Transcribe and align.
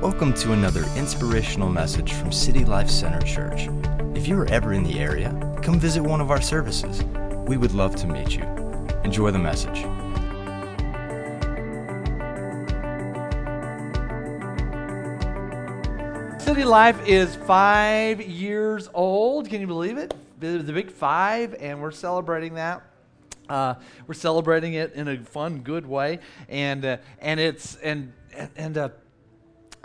Welcome 0.00 0.32
to 0.34 0.52
another 0.52 0.84
inspirational 0.94 1.68
message 1.68 2.12
from 2.12 2.30
City 2.30 2.64
Life 2.64 2.88
Center 2.88 3.20
Church. 3.22 3.68
If 4.14 4.28
you 4.28 4.38
are 4.38 4.46
ever 4.46 4.72
in 4.72 4.84
the 4.84 5.00
area, 5.00 5.30
come 5.60 5.80
visit 5.80 6.00
one 6.04 6.20
of 6.20 6.30
our 6.30 6.40
services. 6.40 7.02
We 7.48 7.56
would 7.56 7.72
love 7.72 7.96
to 7.96 8.06
meet 8.06 8.36
you. 8.36 8.44
Enjoy 9.02 9.32
the 9.32 9.40
message. 9.40 9.78
City 16.40 16.62
Life 16.62 17.04
is 17.04 17.34
five 17.34 18.20
years 18.20 18.88
old. 18.94 19.50
Can 19.50 19.60
you 19.60 19.66
believe 19.66 19.98
it? 19.98 20.14
The, 20.38 20.62
big 20.62 20.92
five, 20.92 21.56
and 21.58 21.82
we're 21.82 21.90
celebrating 21.90 22.54
that. 22.54 22.84
Uh, 23.48 23.74
we're 24.06 24.14
celebrating 24.14 24.74
it 24.74 24.92
in 24.92 25.08
a 25.08 25.16
fun, 25.16 25.58
good 25.58 25.86
way, 25.86 26.20
and 26.48 26.84
uh, 26.84 26.98
and 27.20 27.40
it's 27.40 27.74
and 27.76 28.12
and, 28.32 28.50
and 28.56 28.78
uh, 28.78 28.88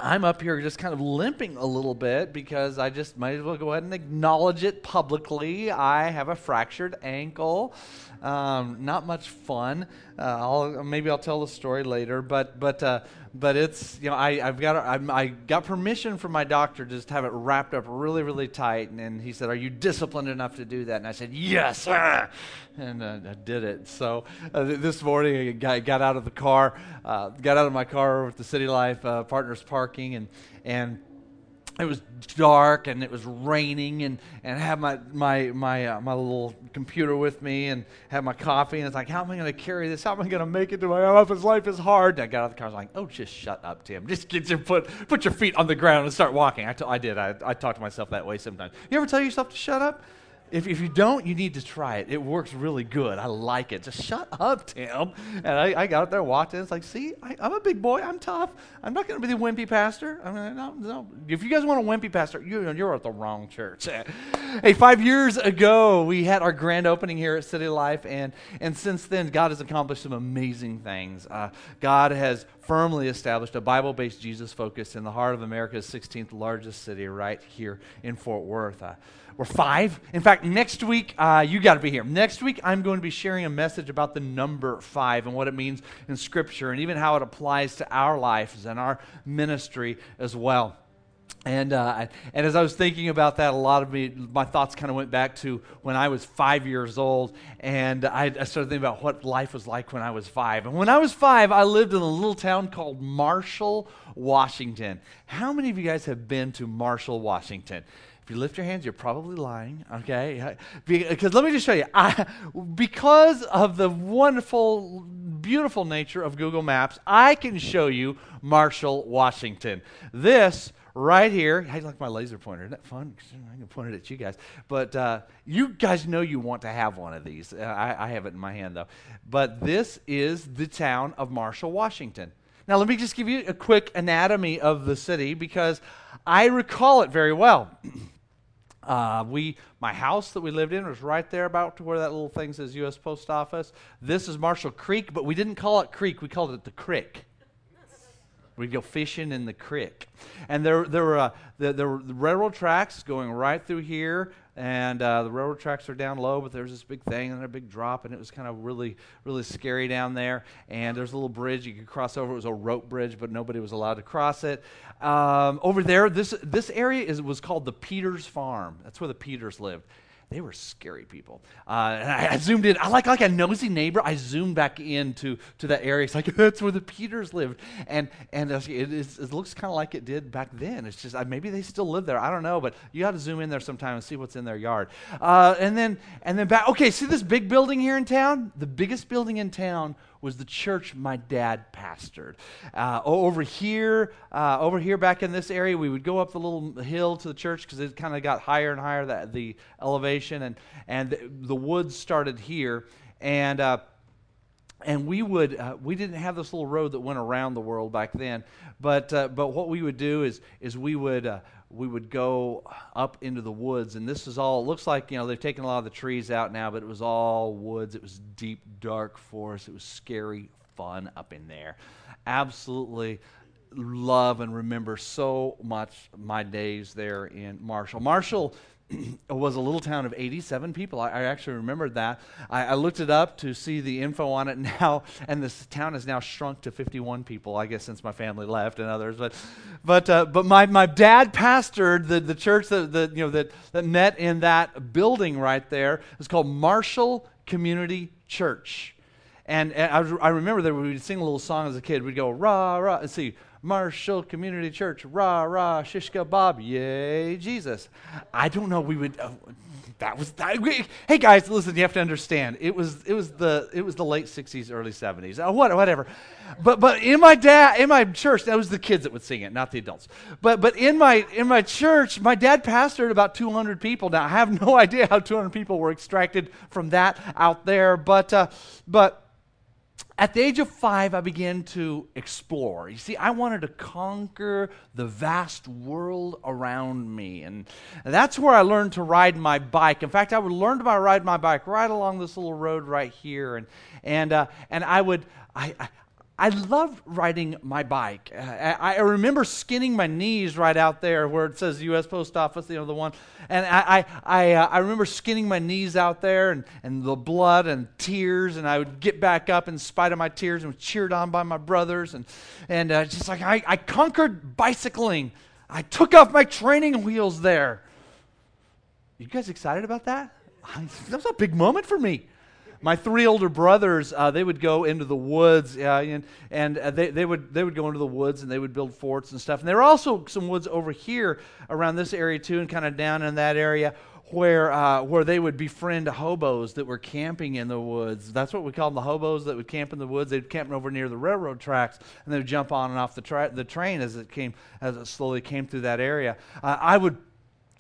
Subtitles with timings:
[0.06, 3.42] I'm up here just kind of limping a little bit because I just might as
[3.42, 5.72] well go ahead and acknowledge it publicly.
[5.72, 7.74] I have a fractured ankle.
[8.22, 9.88] Um, not much fun.
[10.20, 13.00] Uh, I'll, maybe I'll tell the story later, but but uh,
[13.34, 16.96] but it's you know I I've got I'm, I got permission from my doctor to
[16.96, 20.30] just have it wrapped up really really tight, and, and he said, "Are you disciplined
[20.30, 23.88] enough to do that?" And I said, "Yes," and uh, I did it.
[23.88, 27.74] So uh, this morning I got, got, out of the car, uh, got out of
[27.74, 30.28] my car with the City Life uh, Partners parking, and
[30.64, 31.00] and
[31.80, 32.02] it was
[32.36, 36.54] dark and it was raining and, and I had my, my, my, uh, my little
[36.72, 39.60] computer with me and had my coffee and it's like, how am I going to
[39.60, 40.04] carry this?
[40.04, 41.44] How am I going to make it to my office?
[41.44, 42.20] Life is hard.
[42.20, 42.68] And I got out of the car.
[42.68, 44.06] I was like, oh, just shut up, Tim.
[44.14, 46.68] Just get your put, put your feet on the ground and start walking.
[46.68, 47.18] I, t- I did.
[47.18, 48.74] I, I talk to myself that way sometimes.
[48.92, 50.04] You ever tell yourself to shut up?
[50.54, 52.12] If, if you don't, you need to try it.
[52.12, 53.18] It works really good.
[53.18, 53.82] I like it.
[53.82, 55.12] Just shut up, Tim.
[55.38, 56.62] And I, I got up there, in.
[56.62, 58.02] It's like, see, I, am a big boy.
[58.02, 58.52] I'm tough.
[58.84, 60.22] I'm not going to be the wimpy pastor.
[60.24, 61.08] I mean, no, no.
[61.28, 63.90] If you guys want a wimpy pastor, you, you're at the wrong church.
[64.62, 68.06] hey, five years ago, we had our grand opening here at City Life.
[68.06, 68.32] And,
[68.62, 71.26] and since then, God has accomplished some amazing things.
[71.26, 71.50] Uh,
[71.80, 76.32] God has firmly established a Bible based Jesus focus in the heart of America's 16th
[76.32, 78.84] largest city, right here in Fort Worth.
[78.84, 78.94] Uh,
[79.38, 80.00] we're five.
[80.14, 82.04] In fact, next week, uh, you got to be here.
[82.04, 85.48] Next week, I'm going to be sharing a message about the number five and what
[85.48, 89.98] it means in Scripture and even how it applies to our lives and our ministry
[90.20, 90.78] as well.
[91.46, 94.76] And, uh, and as I was thinking about that, a lot of me, my thoughts
[94.76, 97.36] kind of went back to when I was five years old.
[97.60, 100.66] And I, I started thinking about what life was like when I was five.
[100.66, 105.02] And when I was five, I lived in a little town called Marshall, Washington.
[105.26, 107.84] How many of you guys have been to Marshall, Washington?
[108.24, 110.56] If you lift your hands, you're probably lying, okay?
[110.86, 111.84] Because let me just show you.
[111.94, 112.26] I,
[112.74, 115.02] because of the wonderful,
[115.42, 119.82] beautiful nature of Google Maps, I can show you Marshall, Washington.
[120.14, 122.64] This right here, I like my laser pointer.
[122.64, 123.14] Isn't that fun?
[123.52, 124.38] I can point it at you guys.
[124.70, 127.52] But uh, you guys know you want to have one of these.
[127.52, 128.88] Uh, I, I have it in my hand, though.
[129.30, 132.32] But this is the town of Marshall, Washington.
[132.68, 135.82] Now, let me just give you a quick anatomy of the city because
[136.26, 137.78] I recall it very well.
[138.88, 142.12] Uh, we, my house that we lived in was right there about to where that
[142.12, 142.98] little thing says U.S.
[142.98, 143.74] Post Office.
[144.02, 146.22] This is Marshall Creek, but we didn't call it Creek.
[146.22, 147.26] We called it the Crick.
[148.56, 150.08] We'd go fishing in the creek.
[150.48, 155.24] And there, there, were, uh, the, the railroad tracks going right through here and uh,
[155.24, 158.06] the railroad tracks are down low, but there's this big thing and a big drop,
[158.06, 160.46] and it was kind of really, really scary down there.
[160.70, 162.32] And there's a little bridge you could cross over.
[162.32, 164.64] It was a rope bridge, but nobody was allowed to cross it.
[165.02, 168.78] Um, over there, this this area is, was called the Peters Farm.
[168.84, 169.86] That's where the Peters lived
[170.34, 171.44] they were scary people.
[171.68, 172.76] Uh, and I, I, zoomed in.
[172.80, 174.02] I like like a nosy neighbor.
[174.04, 176.06] I zoomed back into to that area.
[176.06, 179.76] It's like that's where the Peters lived, and and it, is, it looks kind of
[179.76, 180.86] like it did back then.
[180.86, 182.18] It's just uh, maybe they still live there.
[182.18, 184.44] I don't know, but you got to zoom in there sometime and see what's in
[184.44, 184.90] their yard.
[185.22, 186.68] Uh, and then and then back.
[186.70, 188.52] Okay, see this big building here in town?
[188.58, 192.36] The biggest building in town was the church my dad pastored.
[192.74, 196.40] Uh, over here, uh, over here back in this area, we would go up the
[196.40, 199.56] little hill to the church because it kind of got higher and higher, that, the
[199.82, 200.56] elevation, and,
[200.88, 202.86] and the, the woods started here.
[203.20, 203.80] And uh,
[204.86, 207.94] and we would uh, we didn't have this little road that went around the world
[207.94, 208.44] back then
[208.82, 211.40] but uh, but what we would do is is we would uh,
[211.74, 212.64] we would go
[212.96, 215.64] up into the woods and this is all it looks like you know they've taken
[215.64, 217.96] a lot of the trees out now but it was all woods.
[217.96, 219.68] It was deep dark forest.
[219.68, 221.78] It was scary fun up in there.
[222.28, 223.20] Absolutely
[223.76, 228.00] love and remember so much my days there in marshall.
[228.00, 228.56] Marshall
[229.30, 231.00] was a little town of 87 people.
[231.00, 232.20] I, I actually remembered that.
[232.50, 235.94] I, I, looked it up to see the info on it now, and this town
[235.94, 239.16] has now shrunk to 51 people, I guess, since my family left and others.
[239.18, 239.34] But,
[239.84, 243.52] but, uh, but my, my dad pastored the, the church that, that, you know, that,
[243.72, 246.02] that met in that building right there.
[246.20, 248.96] It's called Marshall Community Church.
[249.46, 252.04] And, and I, I remember that we would sing a little song as a kid.
[252.04, 257.88] We'd go, rah, rah, and see, Marshall Community Church, rah, rah, shishka bob, yay, Jesus.
[258.34, 259.18] I don't know, we would.
[259.18, 259.32] Uh,
[260.00, 260.58] that was that.
[261.08, 261.74] Hey guys, listen.
[261.78, 262.58] You have to understand.
[262.60, 265.40] It was it was the it was the late '60s, early '70s.
[265.40, 266.08] Uh, what, whatever.
[266.62, 269.44] But but in my dad in my church, that was the kids that would sing
[269.44, 270.10] it, not the adults.
[270.42, 274.10] But but in my in my church, my dad pastored about 200 people.
[274.10, 277.96] Now I have no idea how 200 people were extracted from that out there.
[277.96, 278.48] But uh,
[278.86, 279.23] but
[280.18, 282.88] at the age of five, I began to explore.
[282.88, 287.42] You see, I wanted to conquer the vast world around me.
[287.42, 287.66] And
[288.06, 290.04] that's where I learned to ride my bike.
[290.04, 293.12] In fact, I would learn to ride my bike right along this little road right
[293.12, 293.56] here.
[293.56, 293.68] And,
[294.04, 295.26] and, uh, and I would,
[295.56, 295.74] I,
[296.38, 298.32] I love riding my bike.
[298.36, 302.08] Uh, I, I, remember skinning my knees right out there where it says U.S.
[302.08, 303.14] Post Office, you know, the one.
[303.50, 307.16] And I, I, I, uh, I, remember skinning my knees out there and, and the
[307.16, 308.58] blood and tears.
[308.58, 311.30] And I would get back up in spite of my tears and was cheered on
[311.30, 312.16] by my brothers.
[312.16, 312.26] And,
[312.68, 315.34] and uh, just like I, I conquered bicycling.
[315.70, 317.84] I took off my training wheels there.
[319.20, 320.34] You guys excited about that?
[321.10, 322.26] That was a big moment for me
[322.84, 326.92] my three older brothers, uh, they would go into the woods, uh, and, and uh,
[326.92, 329.40] they, they, would, they would go into the woods and they would build forts and
[329.40, 329.62] stuff.
[329.62, 331.40] And there were also some woods over here
[331.70, 333.96] around this area, too, and kind of down in that area
[334.32, 338.34] where, uh, where they would befriend hobos that were camping in the woods.
[338.34, 340.32] That's what we called the hobos that would camp in the woods.
[340.32, 343.22] They'd camp over near the railroad tracks, and they would jump on and off the,
[343.22, 346.36] tra- the train as it, came, as it slowly came through that area.
[346.62, 347.16] Uh, I would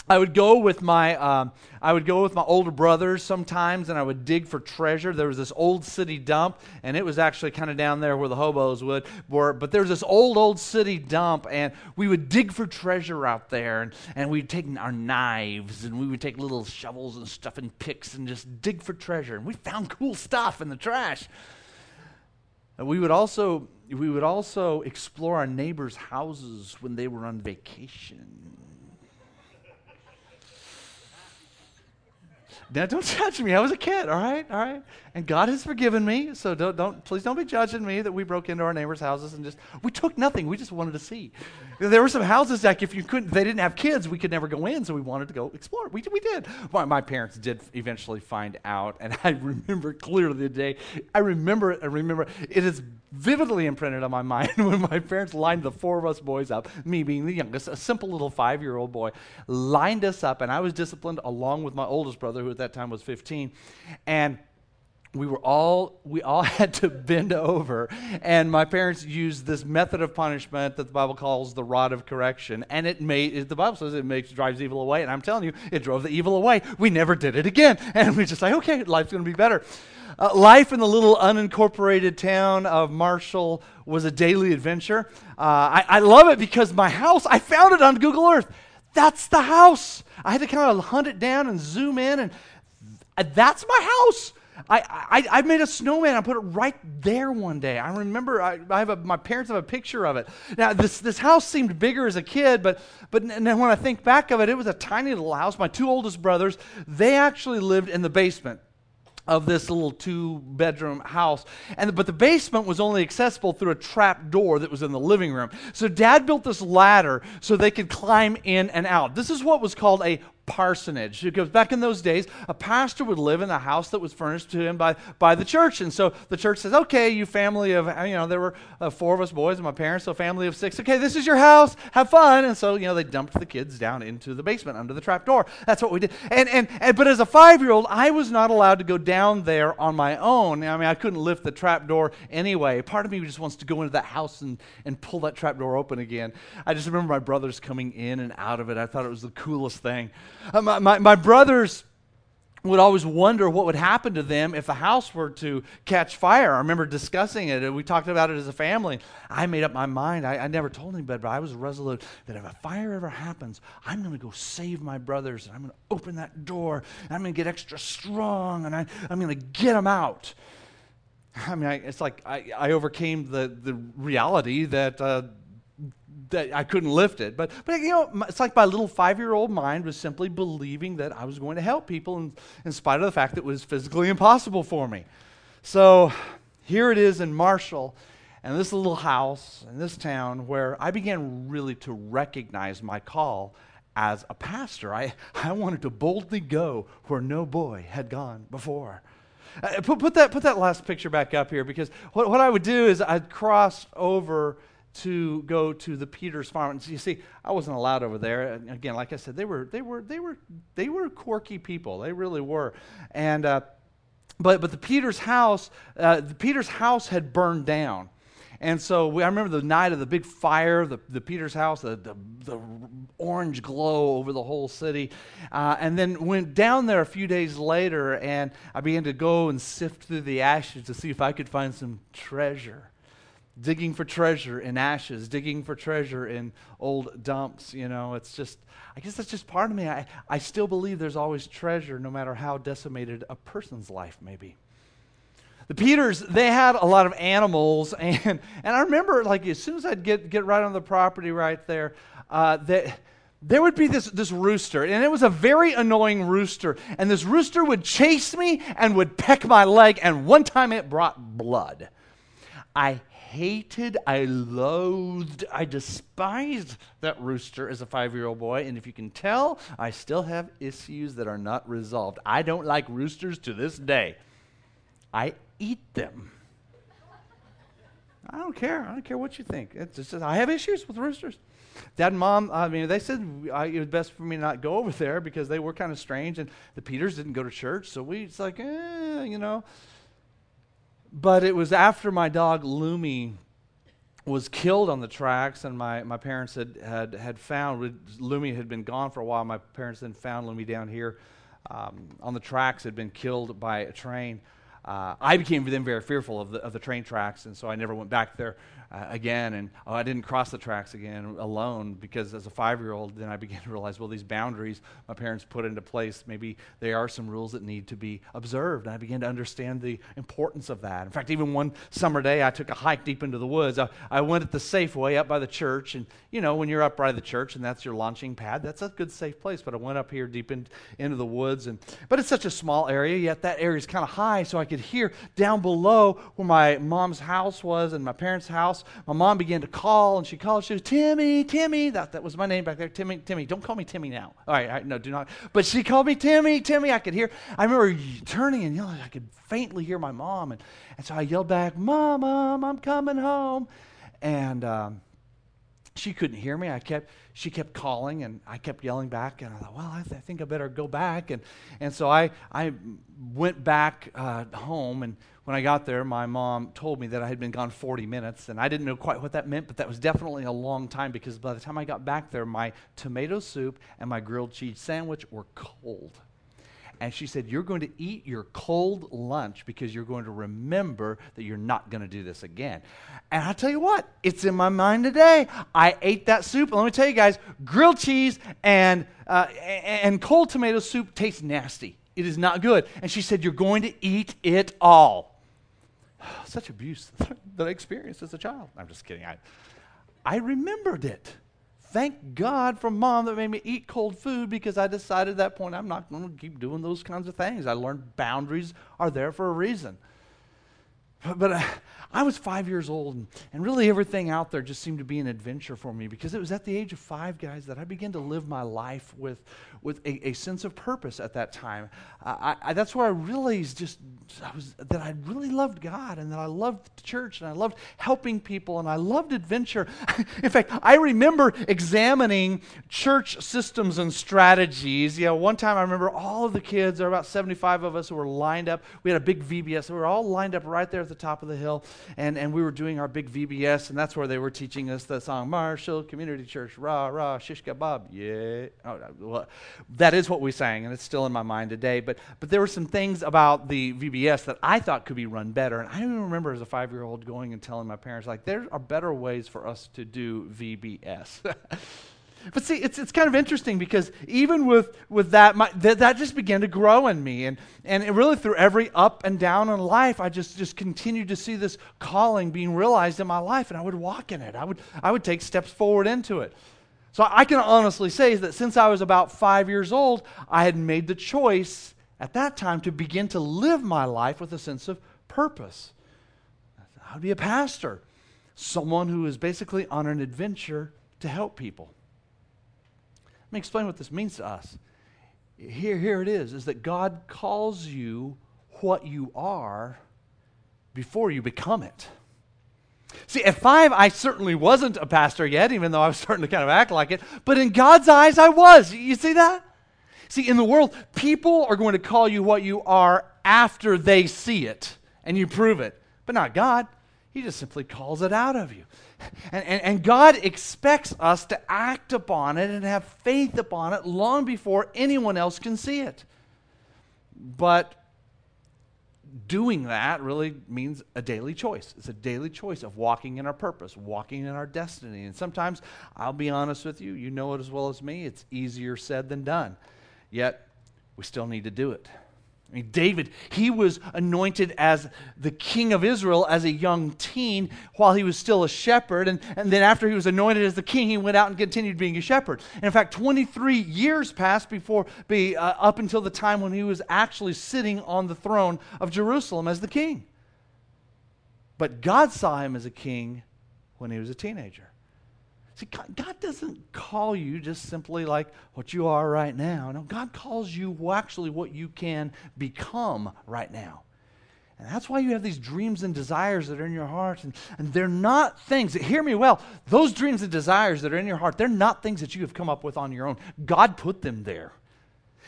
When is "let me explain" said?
493.53-493.86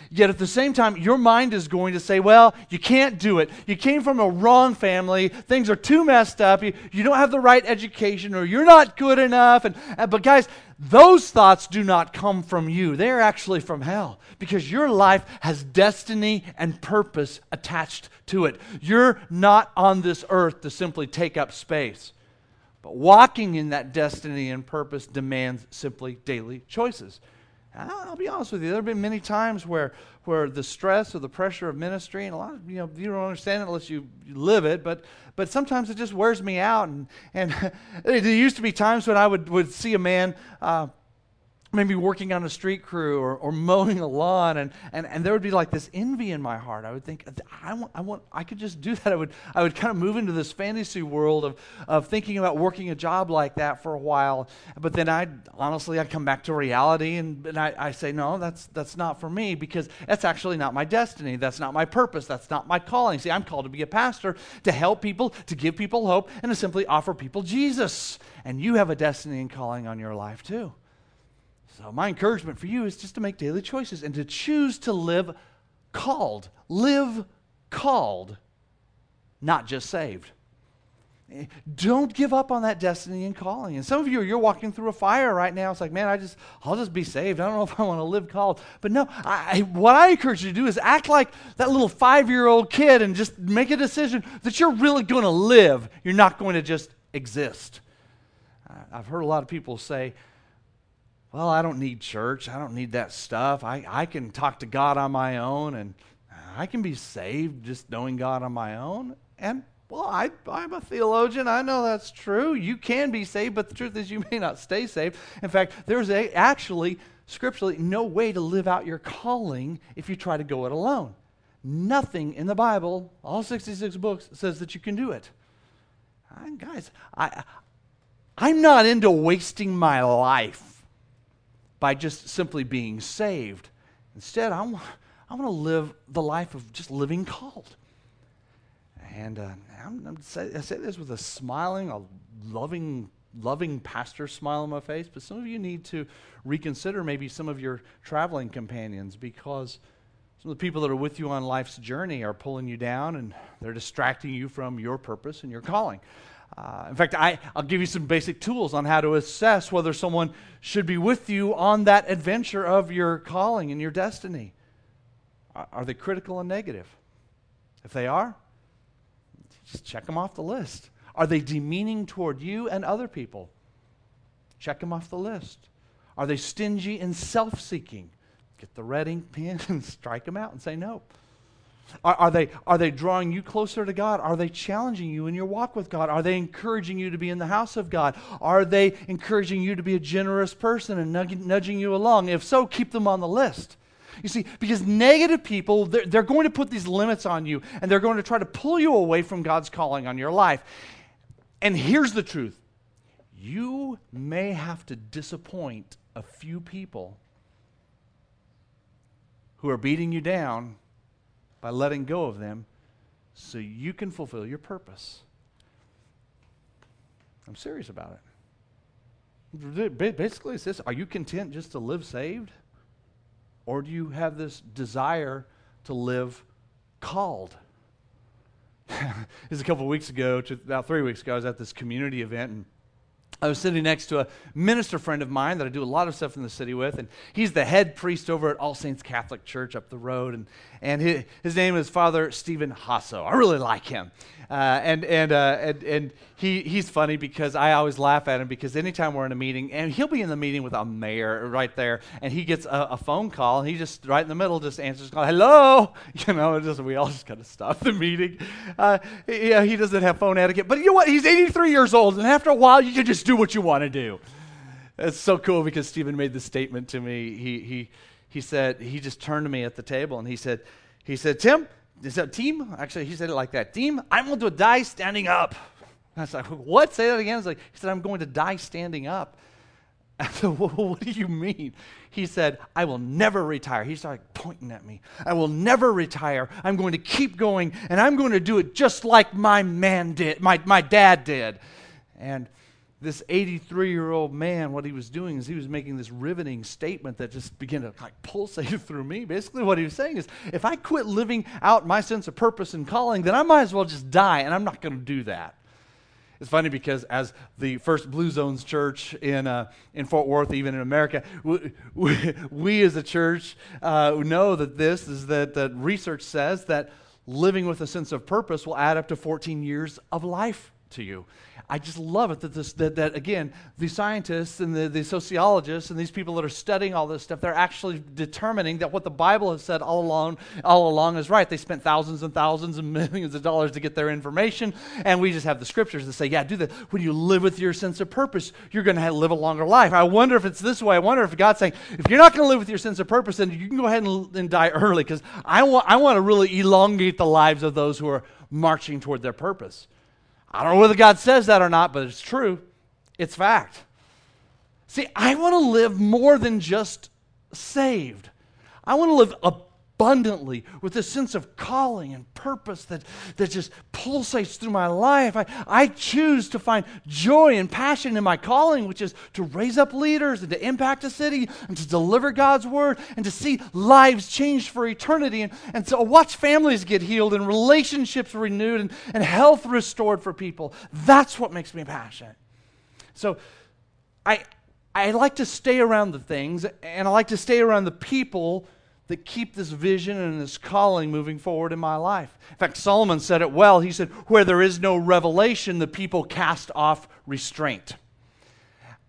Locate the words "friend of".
234.98-235.30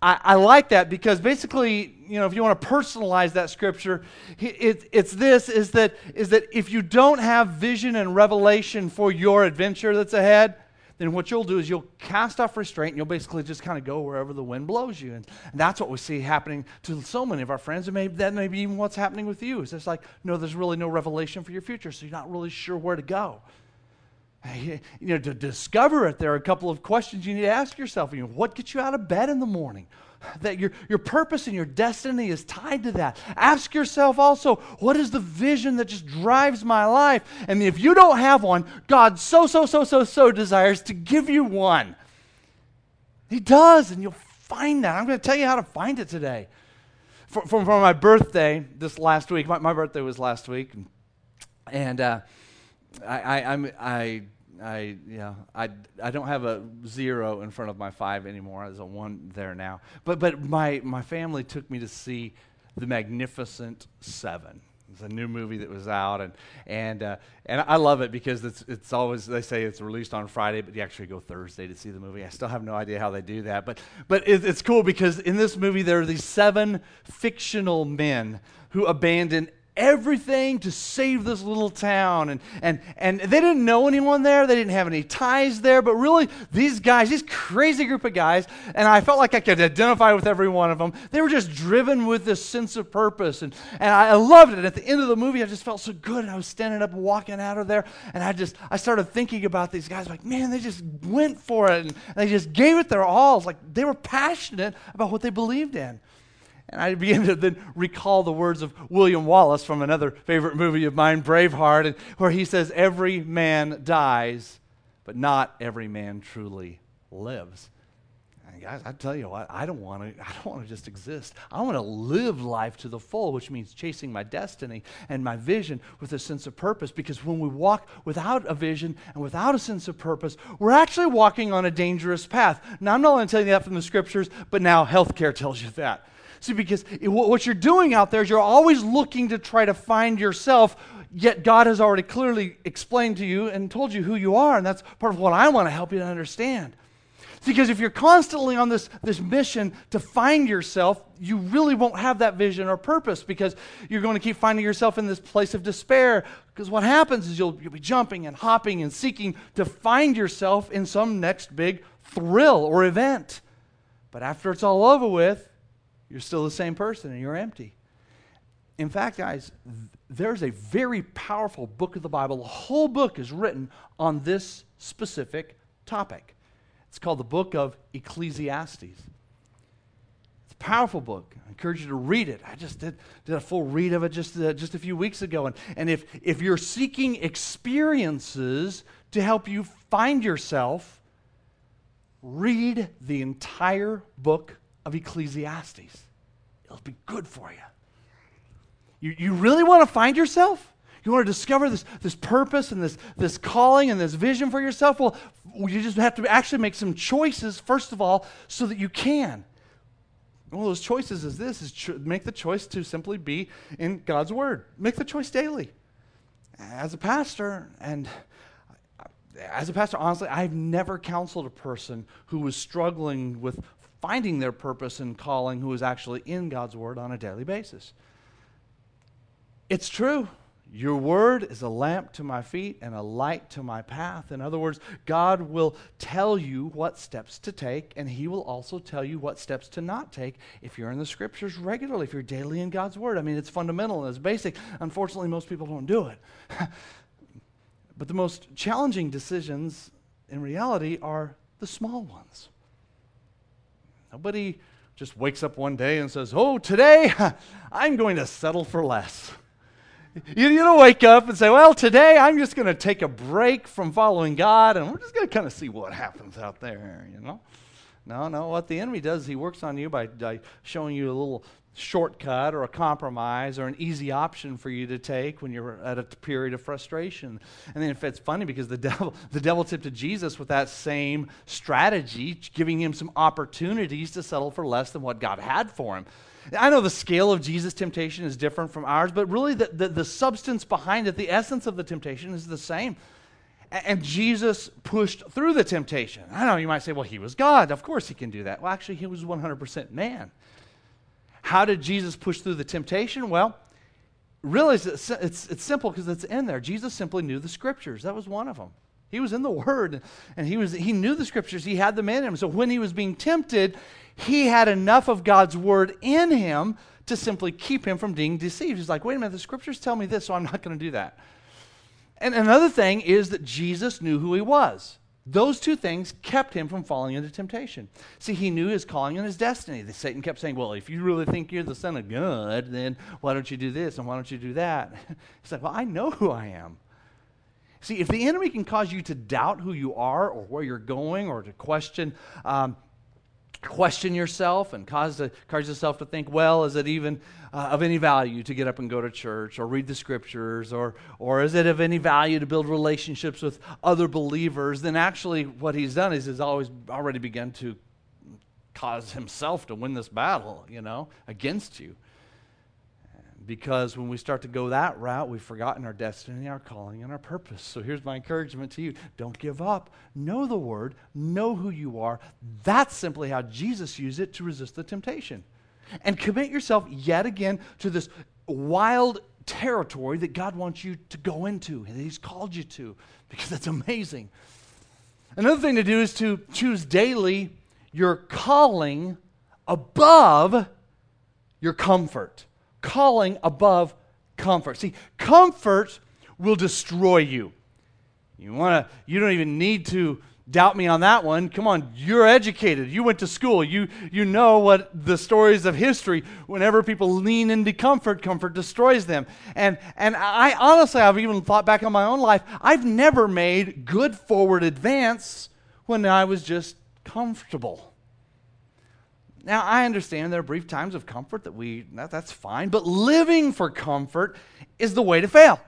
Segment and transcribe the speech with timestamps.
[0.02, 4.04] I, I like that because basically, you know, if you want to personalize that scripture,
[4.38, 9.10] it, it's this is that, is that if you don't have vision and revelation for
[9.10, 10.56] your adventure that's ahead,
[10.98, 13.84] then what you'll do is you'll cast off restraint and you'll basically just kind of
[13.84, 15.12] go wherever the wind blows you.
[15.12, 17.86] And, and that's what we see happening to so many of our friends.
[17.86, 19.60] And maybe that may be even what's happening with you.
[19.60, 22.50] Is it's like, no, there's really no revelation for your future, so you're not really
[22.50, 23.42] sure where to go.
[24.54, 27.78] You know, to discover it, there are a couple of questions you need to ask
[27.78, 28.12] yourself.
[28.12, 29.88] You know, what gets you out of bed in the morning?
[30.40, 33.18] That your, your purpose and your destiny is tied to that.
[33.36, 37.22] Ask yourself also, what is the vision that just drives my life?
[37.48, 41.28] And if you don't have one, God so, so, so, so, so desires to give
[41.28, 41.96] you one.
[43.28, 44.96] He does, and you'll find that.
[44.96, 46.48] I'm going to tell you how to find it today.
[47.28, 50.72] For, for, for my birthday this last week, my, my birthday was last week,
[51.66, 52.20] and, uh,
[53.04, 54.22] I, I, I'm, I
[54.62, 55.70] I yeah I,
[56.02, 58.64] I don't have a zero in front of my five anymore.
[58.66, 59.80] There's a one there now.
[60.04, 62.34] But but my my family took me to see
[62.76, 64.60] the Magnificent Seven.
[64.92, 66.32] It's a new movie that was out, and
[66.66, 70.26] and uh, and I love it because it's it's always they say it's released on
[70.28, 72.24] Friday, but you actually go Thursday to see the movie.
[72.24, 75.18] I still have no idea how they do that, but but it, it's cool because
[75.18, 78.40] in this movie there are these seven fictional men
[78.70, 82.30] who abandon everything to save this little town.
[82.30, 85.94] And, and, and they didn't know anyone there, they didn't have any ties there, but
[85.94, 90.12] really, these guys, this crazy group of guys, and I felt like I could identify
[90.12, 93.42] with every one of them, they were just driven with this sense of purpose.
[93.42, 94.64] And, and I loved it.
[94.64, 96.24] At the end of the movie, I just felt so good.
[96.24, 97.84] And I was standing up walking out of there,
[98.14, 101.70] and I just, I started thinking about these guys, like, man, they just went for
[101.70, 103.36] it, and they just gave it their all.
[103.36, 106.00] It's like they were passionate about what they believed in.
[106.68, 110.84] And I began to then recall the words of William Wallace from another favorite movie
[110.84, 114.58] of mine, Braveheart, where he says, Every man dies,
[115.04, 116.80] but not every man truly
[117.12, 117.70] lives.
[118.60, 120.20] guys, I tell you what, I don't want to.
[120.28, 121.34] I don't want to just exist.
[121.52, 125.36] I want to live life to the full, which means chasing my destiny and my
[125.36, 126.90] vision with a sense of purpose.
[126.90, 131.06] Because when we walk without a vision and without a sense of purpose, we're actually
[131.06, 132.60] walking on a dangerous path.
[132.80, 135.70] Now, I'm not only telling you that from the scriptures, but now healthcare tells you
[135.70, 136.04] that.
[136.46, 139.74] See, because it, what you're doing out there is you're always looking to try to
[139.74, 140.76] find yourself
[141.12, 144.64] yet God has already clearly explained to you and told you who you are, and
[144.64, 146.76] that's part of what I want to help you to understand.
[147.44, 152.18] Because if you're constantly on this, this mission to find yourself, you really won't have
[152.18, 153.56] that vision or purpose because
[153.88, 156.24] you're going to keep finding yourself in this place of despair.
[156.54, 160.70] Because what happens is you'll, you'll be jumping and hopping and seeking to find yourself
[160.70, 163.40] in some next big thrill or event.
[164.12, 165.48] But after it's all over with,
[166.10, 167.74] you're still the same person and you're empty.
[168.78, 169.50] In fact, guys,
[170.10, 172.38] there's a very powerful book of the Bible.
[172.38, 176.36] The whole book is written on this specific topic.
[176.88, 178.82] It's called the book of Ecclesiastes.
[178.82, 181.34] It's a powerful book.
[181.46, 182.42] I encourage you to read it.
[182.46, 185.22] I just did, did a full read of it just, uh, just a few weeks
[185.22, 185.46] ago.
[185.46, 191.00] And, and if, if you're seeking experiences to help you find yourself,
[192.22, 196.04] read the entire book of Ecclesiastes.
[196.64, 197.58] It'll be good for you.
[199.00, 200.72] You, you really want to find yourself?
[201.04, 204.60] You want to discover this, this purpose and this, this calling and this vision for
[204.60, 204.98] yourself?
[204.98, 205.16] Well,
[205.54, 209.44] you just have to actually make some choices, first of all, so that you can.
[210.50, 214.02] One of those choices is this is cho- make the choice to simply be in
[214.06, 214.64] God's Word.
[214.78, 215.70] Make the choice daily.
[216.58, 218.08] As a pastor, and
[219.50, 223.60] as a pastor, honestly, I've never counseled a person who was struggling with
[224.00, 227.92] finding their purpose and calling who is actually in God's Word on a daily basis.
[229.68, 230.28] It's true.
[230.72, 234.32] Your word is a lamp to my feet and a light to my path.
[234.32, 238.78] In other words, God will tell you what steps to take, and He will also
[238.78, 242.22] tell you what steps to not take if you're in the scriptures regularly, if you're
[242.22, 243.16] daily in God's word.
[243.16, 244.56] I mean, it's fundamental and it's basic.
[244.80, 246.18] Unfortunately, most people don't do it.
[247.96, 249.92] but the most challenging decisions
[250.28, 252.48] in reality are the small ones.
[254.16, 254.58] Nobody
[254.94, 257.12] just wakes up one day and says, Oh, today
[257.70, 259.30] I'm going to settle for less.
[260.34, 263.08] You, you don't wake up and say, well, today I'm just going to take a
[263.08, 266.60] break from following God and we're just going to kind of see what happens out
[266.60, 267.42] there, you know?
[268.06, 268.48] No, no.
[268.48, 271.44] What the enemy does, is he works on you by, by showing you a little
[271.76, 275.98] shortcut or a compromise or an easy option for you to take when you're at
[275.98, 277.38] a period of frustration.
[277.74, 281.28] And then if it's funny because the devil the devil tempted Jesus with that same
[281.44, 286.06] strategy, giving him some opportunities to settle for less than what God had for him.
[286.56, 289.88] I know the scale of Jesus' temptation is different from ours, but really the, the,
[289.88, 292.96] the substance behind it, the essence of the temptation is the same.
[293.70, 296.22] And Jesus pushed through the temptation.
[296.30, 297.72] I know you might say, well, he was God.
[297.72, 298.62] Of course he can do that.
[298.62, 300.30] Well, actually, he was 100% man.
[301.46, 303.30] How did Jesus push through the temptation?
[303.30, 303.56] Well,
[304.42, 306.58] really, it's, it's, it's simple because it's in there.
[306.58, 308.02] Jesus simply knew the scriptures.
[308.02, 308.70] That was one of them.
[309.12, 310.02] He was in the Word,
[310.36, 311.64] and he, was, he knew the scriptures.
[311.64, 312.36] He had them in him.
[312.36, 313.78] So when he was being tempted,
[314.16, 318.78] he had enough of God's word in him to simply keep him from being deceived.
[318.78, 320.84] He's like, wait a minute, the scriptures tell me this, so I'm not going to
[320.84, 321.16] do that.
[322.18, 324.98] And another thing is that Jesus knew who he was.
[325.28, 327.88] Those two things kept him from falling into temptation.
[328.20, 329.82] See, he knew his calling and his destiny.
[329.82, 332.96] The Satan kept saying, Well, if you really think you're the Son of God, then
[333.20, 334.94] why don't you do this and why don't you do that?
[335.42, 336.78] He's like, Well, I know who I am.
[337.80, 340.78] See, if the enemy can cause you to doubt who you are or where you're
[340.78, 342.76] going or to question um,
[343.62, 347.20] question yourself and cause, to, cause yourself to think, well, is it even
[347.56, 350.74] uh, of any value to get up and go to church or read the scriptures?
[350.74, 354.82] Or, or is it of any value to build relationships with other believers?
[354.82, 357.74] Then actually, what he's done is he's always already begun to
[358.74, 361.96] cause himself to win this battle, you know, against you.
[363.46, 367.10] Because when we start to go that route, we've forgotten our destiny, our calling, and
[367.10, 367.62] our purpose.
[367.62, 369.88] So here's my encouragement to you don't give up.
[370.14, 372.20] Know the word, know who you are.
[372.64, 375.42] That's simply how Jesus used it to resist the temptation.
[376.02, 378.08] And commit yourself yet again to this
[378.46, 382.96] wild territory that God wants you to go into, and He's called you to,
[383.28, 384.28] because that's amazing.
[385.36, 387.50] Another thing to do is to choose daily
[387.92, 389.16] your calling
[389.68, 390.66] above
[391.60, 392.46] your comfort
[392.86, 393.94] calling above
[394.36, 394.78] comfort.
[394.78, 395.98] See, comfort
[396.38, 397.52] will destroy you.
[398.38, 401.48] You want to you don't even need to doubt me on that one.
[401.48, 402.90] Come on, you're educated.
[402.90, 403.64] You went to school.
[403.64, 409.06] You you know what the stories of history whenever people lean into comfort, comfort destroys
[409.06, 409.26] them.
[409.54, 412.42] And and I honestly I've even thought back on my own life.
[412.60, 415.48] I've never made good forward advance
[415.86, 417.92] when I was just comfortable.
[419.46, 422.84] Now, I understand there are brief times of comfort that we, that, that's fine, but
[422.84, 424.34] living for comfort
[424.76, 425.60] is the way to fail.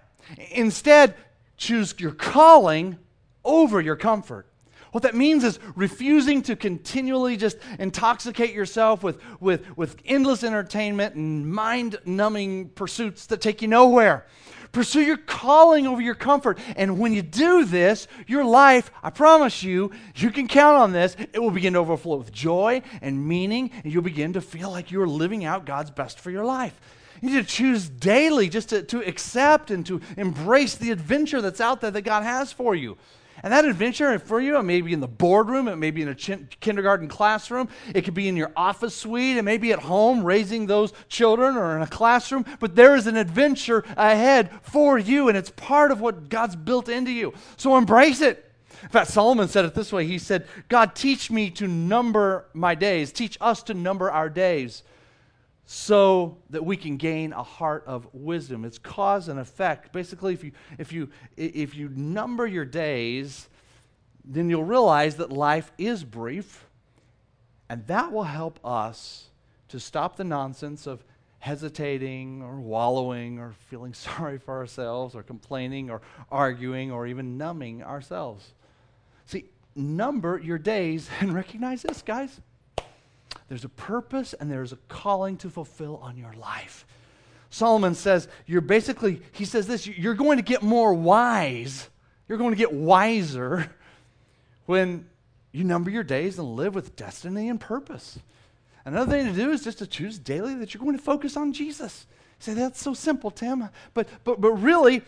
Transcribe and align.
Instead, 0.51 1.15
choose 1.59 1.95
your 1.99 2.13
calling 2.13 2.99
over 3.45 3.81
your 3.81 3.97
comfort. 3.97 4.47
What 4.93 5.03
that 5.03 5.15
means 5.15 5.45
is 5.45 5.59
refusing 5.77 6.41
to 6.43 6.57
continually 6.57 7.37
just 7.37 7.59
intoxicate 7.79 8.55
yourself 8.55 9.03
with, 9.03 9.21
with, 9.39 9.77
with 9.77 9.97
endless 10.07 10.43
entertainment 10.43 11.15
and 11.15 11.47
mind 11.47 11.99
numbing 12.07 12.71
pursuits 12.71 13.27
that 13.27 13.43
take 13.43 13.61
you 13.61 13.69
nowhere. 13.69 14.27
Pursue 14.73 15.01
your 15.03 15.17
calling 15.17 15.87
over 15.87 16.01
your 16.01 16.15
comfort. 16.15 16.59
And 16.77 16.99
when 16.99 17.13
you 17.13 17.23
do 17.23 17.65
this, 17.65 18.07
your 18.27 18.45
life, 18.45 18.91
I 19.03 19.11
promise 19.11 19.63
you, 19.63 19.91
you 20.15 20.31
can 20.31 20.47
count 20.47 20.77
on 20.77 20.93
this, 20.93 21.17
it 21.33 21.39
will 21.39 21.51
begin 21.51 21.75
to 21.75 21.79
overflow 21.81 22.17
with 22.17 22.33
joy 22.33 22.83
and 23.01 23.27
meaning, 23.27 23.71
and 23.83 23.93
you'll 23.93 24.03
begin 24.03 24.35
to 24.35 24.41
feel 24.41 24.71
like 24.71 24.91
you're 24.91 25.07
living 25.07 25.45
out 25.45 25.65
God's 25.65 25.91
best 25.91 26.21
for 26.21 26.31
your 26.31 26.45
life. 26.45 26.79
You 27.21 27.31
need 27.31 27.47
to 27.47 27.55
choose 27.55 27.89
daily 27.89 28.49
just 28.49 28.71
to, 28.71 28.83
to 28.85 29.07
accept 29.07 29.71
and 29.71 29.85
to 29.87 30.01
embrace 30.17 30.75
the 30.75 30.91
adventure 30.91 31.41
that's 31.41 31.61
out 31.61 31.81
there 31.81 31.91
that 31.91 32.03
God 32.03 32.23
has 32.23 32.53
for 32.53 32.75
you. 32.75 32.97
And 33.43 33.53
that 33.53 33.65
adventure 33.65 34.19
for 34.19 34.41
you, 34.41 34.59
it 34.59 34.65
may 34.65 34.81
be 34.81 34.93
in 34.93 35.01
the 35.01 35.07
boardroom, 35.07 35.69
it 35.69 35.77
may 35.77 35.91
be 35.91 36.03
in 36.03 36.09
a 36.09 36.15
kindergarten 36.15 37.09
classroom, 37.09 37.69
it 37.95 38.03
could 38.03 38.15
be 38.15 38.29
in 38.29 38.37
your 38.37 38.51
office 38.57 38.97
suite, 38.97 39.37
it 39.37 39.43
may 39.43 39.59
be 39.59 39.73
at 39.73 39.79
home 39.79 40.25
raising 40.25 40.67
those 40.67 40.93
children 41.09 41.57
or 41.57 41.77
in 41.77 41.83
a 41.83 41.87
classroom, 41.87 42.45
but 42.59 42.75
there 42.75 42.97
is 42.97 43.07
an 43.07 43.17
adventure 43.17 43.85
ahead 43.97 44.51
for 44.63 44.99
you, 44.99 45.29
and 45.29 45.39
it's 45.39 45.51
part 45.51 45.93
of 45.93 46.01
what 46.01 46.29
God's 46.29 46.57
built 46.57 46.89
into 46.89 47.13
you. 47.13 47.33
So 47.57 47.77
embrace 47.77 48.21
it. 48.21 48.45
In 48.83 48.89
fact, 48.89 49.11
Solomon 49.11 49.49
said 49.49 49.65
it 49.65 49.75
this 49.75 49.93
way 49.93 50.05
He 50.05 50.19
said, 50.19 50.47
God, 50.69 50.95
teach 50.95 51.31
me 51.31 51.51
to 51.51 51.69
number 51.69 52.47
my 52.55 52.75
days, 52.75 53.13
teach 53.13 53.39
us 53.41 53.63
to 53.65 53.75
number 53.75 54.11
our 54.11 54.29
days 54.29 54.83
so 55.71 56.39
that 56.49 56.65
we 56.65 56.79
can 56.79 56.97
gain 56.97 57.35
a 57.35 57.43
heart 57.43 57.85
of 57.87 58.09
wisdom. 58.15 58.65
It's 58.65 58.79
cause 58.79 59.29
and 59.29 59.39
effect. 59.39 59.93
Basically, 59.93 60.33
if 60.33 60.43
you, 60.43 60.53
if 60.79 60.95
you, 60.95 61.11
if 61.37 61.75
you 61.75 61.91
number 61.91 62.47
your 62.47 62.65
days, 62.65 63.51
then 64.25 64.49
you'll 64.49 64.65
realize 64.65 65.17
that 65.17 65.31
life 65.31 65.71
is 65.77 66.05
brief, 66.05 66.65
and 67.69 67.87
that 67.87 68.11
will 68.13 68.25
help 68.25 68.59
us 68.65 69.27
to 69.69 69.79
stop 69.79 70.17
the 70.17 70.25
nonsense 70.25 70.87
of 70.87 71.05
hesitating 71.41 72.41
or 72.41 72.59
wallowing 72.59 73.39
or 73.39 73.53
feeling 73.69 73.93
sorry 74.09 74.39
for 74.39 74.57
ourselves 74.57 75.15
or 75.15 75.23
complaining 75.23 75.91
or 75.91 76.01
arguing 76.33 76.91
or 76.91 77.07
even 77.07 77.37
numbing 77.37 77.83
ourselves. 77.83 78.55
See, 79.27 79.45
number 79.77 80.39
your 80.39 80.57
days 80.57 81.11
and 81.21 81.35
recognize 81.35 81.83
this, 81.83 82.01
guys. 82.01 82.41
There's 83.49 83.65
a 83.65 83.69
purpose 83.69 84.35
and 84.35 84.51
there's 84.51 84.73
a 84.73 84.79
calling 84.89 85.37
to 85.39 85.51
fulfill 85.51 85.97
on 85.97 86.17
your 86.17 86.35
life. 86.35 86.87
Solomon 87.51 87.95
says, 87.95 88.29
You're 88.47 88.61
basically, 88.61 89.23
he 89.33 89.45
says 89.45 89.67
this, 89.67 89.87
you're 89.87 90.15
going 90.15 90.37
to 90.37 90.43
get 90.43 90.63
more 90.63 90.93
wise. 90.93 91.89
You're 92.29 92.39
going 92.39 92.53
to 92.53 92.59
get 92.59 92.73
wiser 92.73 93.71
when 94.67 95.07
you 95.51 95.65
number 95.65 95.91
your 95.91 96.03
days 96.03 96.39
and 96.39 96.57
live 96.57 96.75
with 96.75 96.95
destiny 96.95 97.49
and 97.49 97.59
purpose. 97.59 98.19
Another 98.85 99.11
thing 99.11 99.27
to 99.27 99.33
do 99.33 99.51
is 99.51 99.65
just 99.65 99.79
to 99.79 99.87
choose 99.87 100.19
daily 100.19 100.55
that 100.57 100.75
you're 100.75 100.83
going 100.83 100.97
to 100.97 101.03
focus 101.03 101.37
on 101.37 101.53
Jesus. 101.53 102.07
You 102.11 102.45
say, 102.45 102.55
That's 102.55 102.81
so 102.83 102.93
simple, 102.93 103.31
Tim. 103.31 103.71
But, 103.95 104.09
but, 104.25 104.41
but 104.43 104.53
really, 104.53 105.03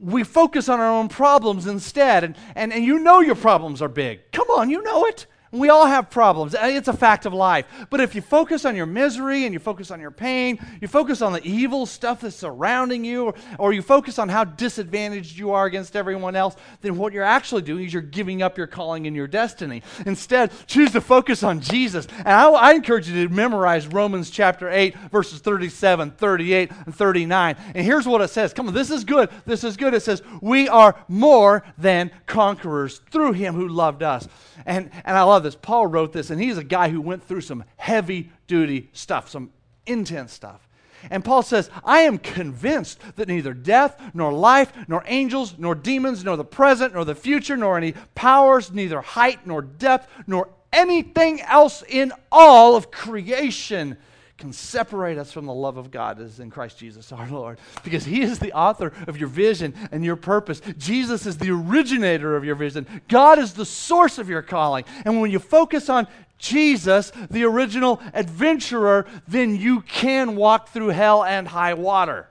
we 0.00 0.22
focus 0.22 0.68
on 0.68 0.78
our 0.78 0.90
own 0.90 1.08
problems 1.08 1.66
instead. 1.66 2.22
And, 2.22 2.36
and, 2.54 2.72
and 2.72 2.84
you 2.84 3.00
know 3.00 3.20
your 3.20 3.34
problems 3.34 3.82
are 3.82 3.88
big. 3.88 4.20
Come 4.32 4.48
on, 4.50 4.70
you 4.70 4.82
know 4.82 5.06
it. 5.06 5.26
We 5.52 5.68
all 5.68 5.86
have 5.86 6.10
problems. 6.10 6.54
Uh, 6.54 6.60
it's 6.70 6.86
a 6.86 6.92
fact 6.92 7.26
of 7.26 7.32
life. 7.32 7.66
But 7.90 8.00
if 8.00 8.14
you 8.14 8.22
focus 8.22 8.64
on 8.64 8.76
your 8.76 8.86
misery 8.86 9.46
and 9.46 9.52
you 9.52 9.58
focus 9.58 9.90
on 9.90 10.00
your 10.00 10.12
pain, 10.12 10.64
you 10.80 10.86
focus 10.86 11.22
on 11.22 11.32
the 11.32 11.44
evil 11.44 11.86
stuff 11.86 12.20
that's 12.20 12.36
surrounding 12.36 13.04
you, 13.04 13.26
or, 13.26 13.34
or, 13.58 13.72
you 13.72 13.82
focus 13.82 14.20
on 14.20 14.28
how 14.28 14.44
disadvantaged 14.44 15.36
you 15.36 15.50
are 15.50 15.66
against 15.66 15.96
everyone 15.96 16.36
else, 16.36 16.54
then 16.82 16.96
what 16.96 17.12
you're 17.12 17.24
actually 17.24 17.62
doing 17.62 17.84
is 17.84 17.92
you're 17.92 18.00
giving 18.00 18.42
up 18.42 18.56
your 18.56 18.68
calling 18.68 19.08
and 19.08 19.16
your 19.16 19.26
destiny. 19.26 19.82
Instead, 20.06 20.52
choose 20.68 20.92
to 20.92 21.00
focus 21.00 21.42
on 21.42 21.60
Jesus. 21.60 22.06
And 22.18 22.28
I, 22.28 22.48
I 22.50 22.72
encourage 22.74 23.08
you 23.08 23.26
to 23.26 23.34
memorize 23.34 23.88
Romans 23.88 24.30
chapter 24.30 24.70
8, 24.70 24.94
verses 25.10 25.40
37, 25.40 26.12
38, 26.12 26.70
and 26.86 26.94
39. 26.94 27.56
And 27.74 27.84
here's 27.84 28.06
what 28.06 28.20
it 28.20 28.28
says. 28.28 28.52
Come 28.52 28.68
on, 28.68 28.74
this 28.74 28.90
is 28.90 29.02
good. 29.02 29.30
This 29.46 29.64
is 29.64 29.76
good. 29.76 29.94
It 29.94 30.02
says, 30.02 30.22
We 30.40 30.68
are 30.68 30.94
more 31.08 31.64
than 31.76 32.12
conquerors 32.26 33.00
through 33.10 33.32
him 33.32 33.54
who 33.54 33.66
loved 33.66 34.04
us. 34.04 34.28
And, 34.66 34.90
and 35.04 35.16
I 35.16 35.22
love 35.22 35.42
this. 35.42 35.56
Paul 35.56 35.86
wrote 35.86 36.12
this, 36.12 36.30
and 36.30 36.40
he's 36.40 36.58
a 36.58 36.64
guy 36.64 36.88
who 36.88 37.00
went 37.00 37.24
through 37.24 37.42
some 37.42 37.64
heavy 37.76 38.30
duty 38.46 38.90
stuff, 38.92 39.28
some 39.28 39.50
intense 39.86 40.32
stuff. 40.32 40.66
And 41.10 41.24
Paul 41.24 41.42
says, 41.42 41.70
I 41.84 42.00
am 42.00 42.18
convinced 42.18 43.00
that 43.16 43.28
neither 43.28 43.54
death, 43.54 43.98
nor 44.12 44.32
life, 44.32 44.72
nor 44.86 45.02
angels, 45.06 45.54
nor 45.56 45.74
demons, 45.74 46.24
nor 46.24 46.36
the 46.36 46.44
present, 46.44 46.92
nor 46.92 47.04
the 47.04 47.14
future, 47.14 47.56
nor 47.56 47.78
any 47.78 47.94
powers, 48.14 48.70
neither 48.70 49.00
height, 49.00 49.46
nor 49.46 49.62
depth, 49.62 50.08
nor 50.26 50.50
anything 50.72 51.40
else 51.40 51.82
in 51.88 52.12
all 52.30 52.76
of 52.76 52.90
creation 52.90 53.96
can 54.40 54.52
separate 54.52 55.18
us 55.18 55.30
from 55.30 55.46
the 55.46 55.54
love 55.54 55.76
of 55.76 55.90
God 55.90 56.20
is 56.20 56.40
in 56.40 56.50
Christ 56.50 56.78
Jesus 56.78 57.12
our 57.12 57.28
Lord. 57.28 57.58
Because 57.84 58.04
He 58.04 58.22
is 58.22 58.38
the 58.38 58.52
author 58.52 58.92
of 59.06 59.16
your 59.16 59.28
vision 59.28 59.74
and 59.92 60.04
your 60.04 60.16
purpose. 60.16 60.60
Jesus 60.78 61.26
is 61.26 61.38
the 61.38 61.50
originator 61.50 62.36
of 62.36 62.44
your 62.44 62.56
vision. 62.56 62.86
God 63.08 63.38
is 63.38 63.52
the 63.52 63.66
source 63.66 64.18
of 64.18 64.28
your 64.28 64.42
calling. 64.42 64.84
And 65.04 65.20
when 65.20 65.30
you 65.30 65.38
focus 65.38 65.88
on 65.88 66.08
Jesus, 66.38 67.12
the 67.30 67.44
original 67.44 68.00
adventurer, 68.14 69.06
then 69.28 69.54
you 69.54 69.82
can 69.82 70.36
walk 70.36 70.70
through 70.70 70.88
hell 70.88 71.22
and 71.22 71.46
high 71.46 71.74
water. 71.74 72.26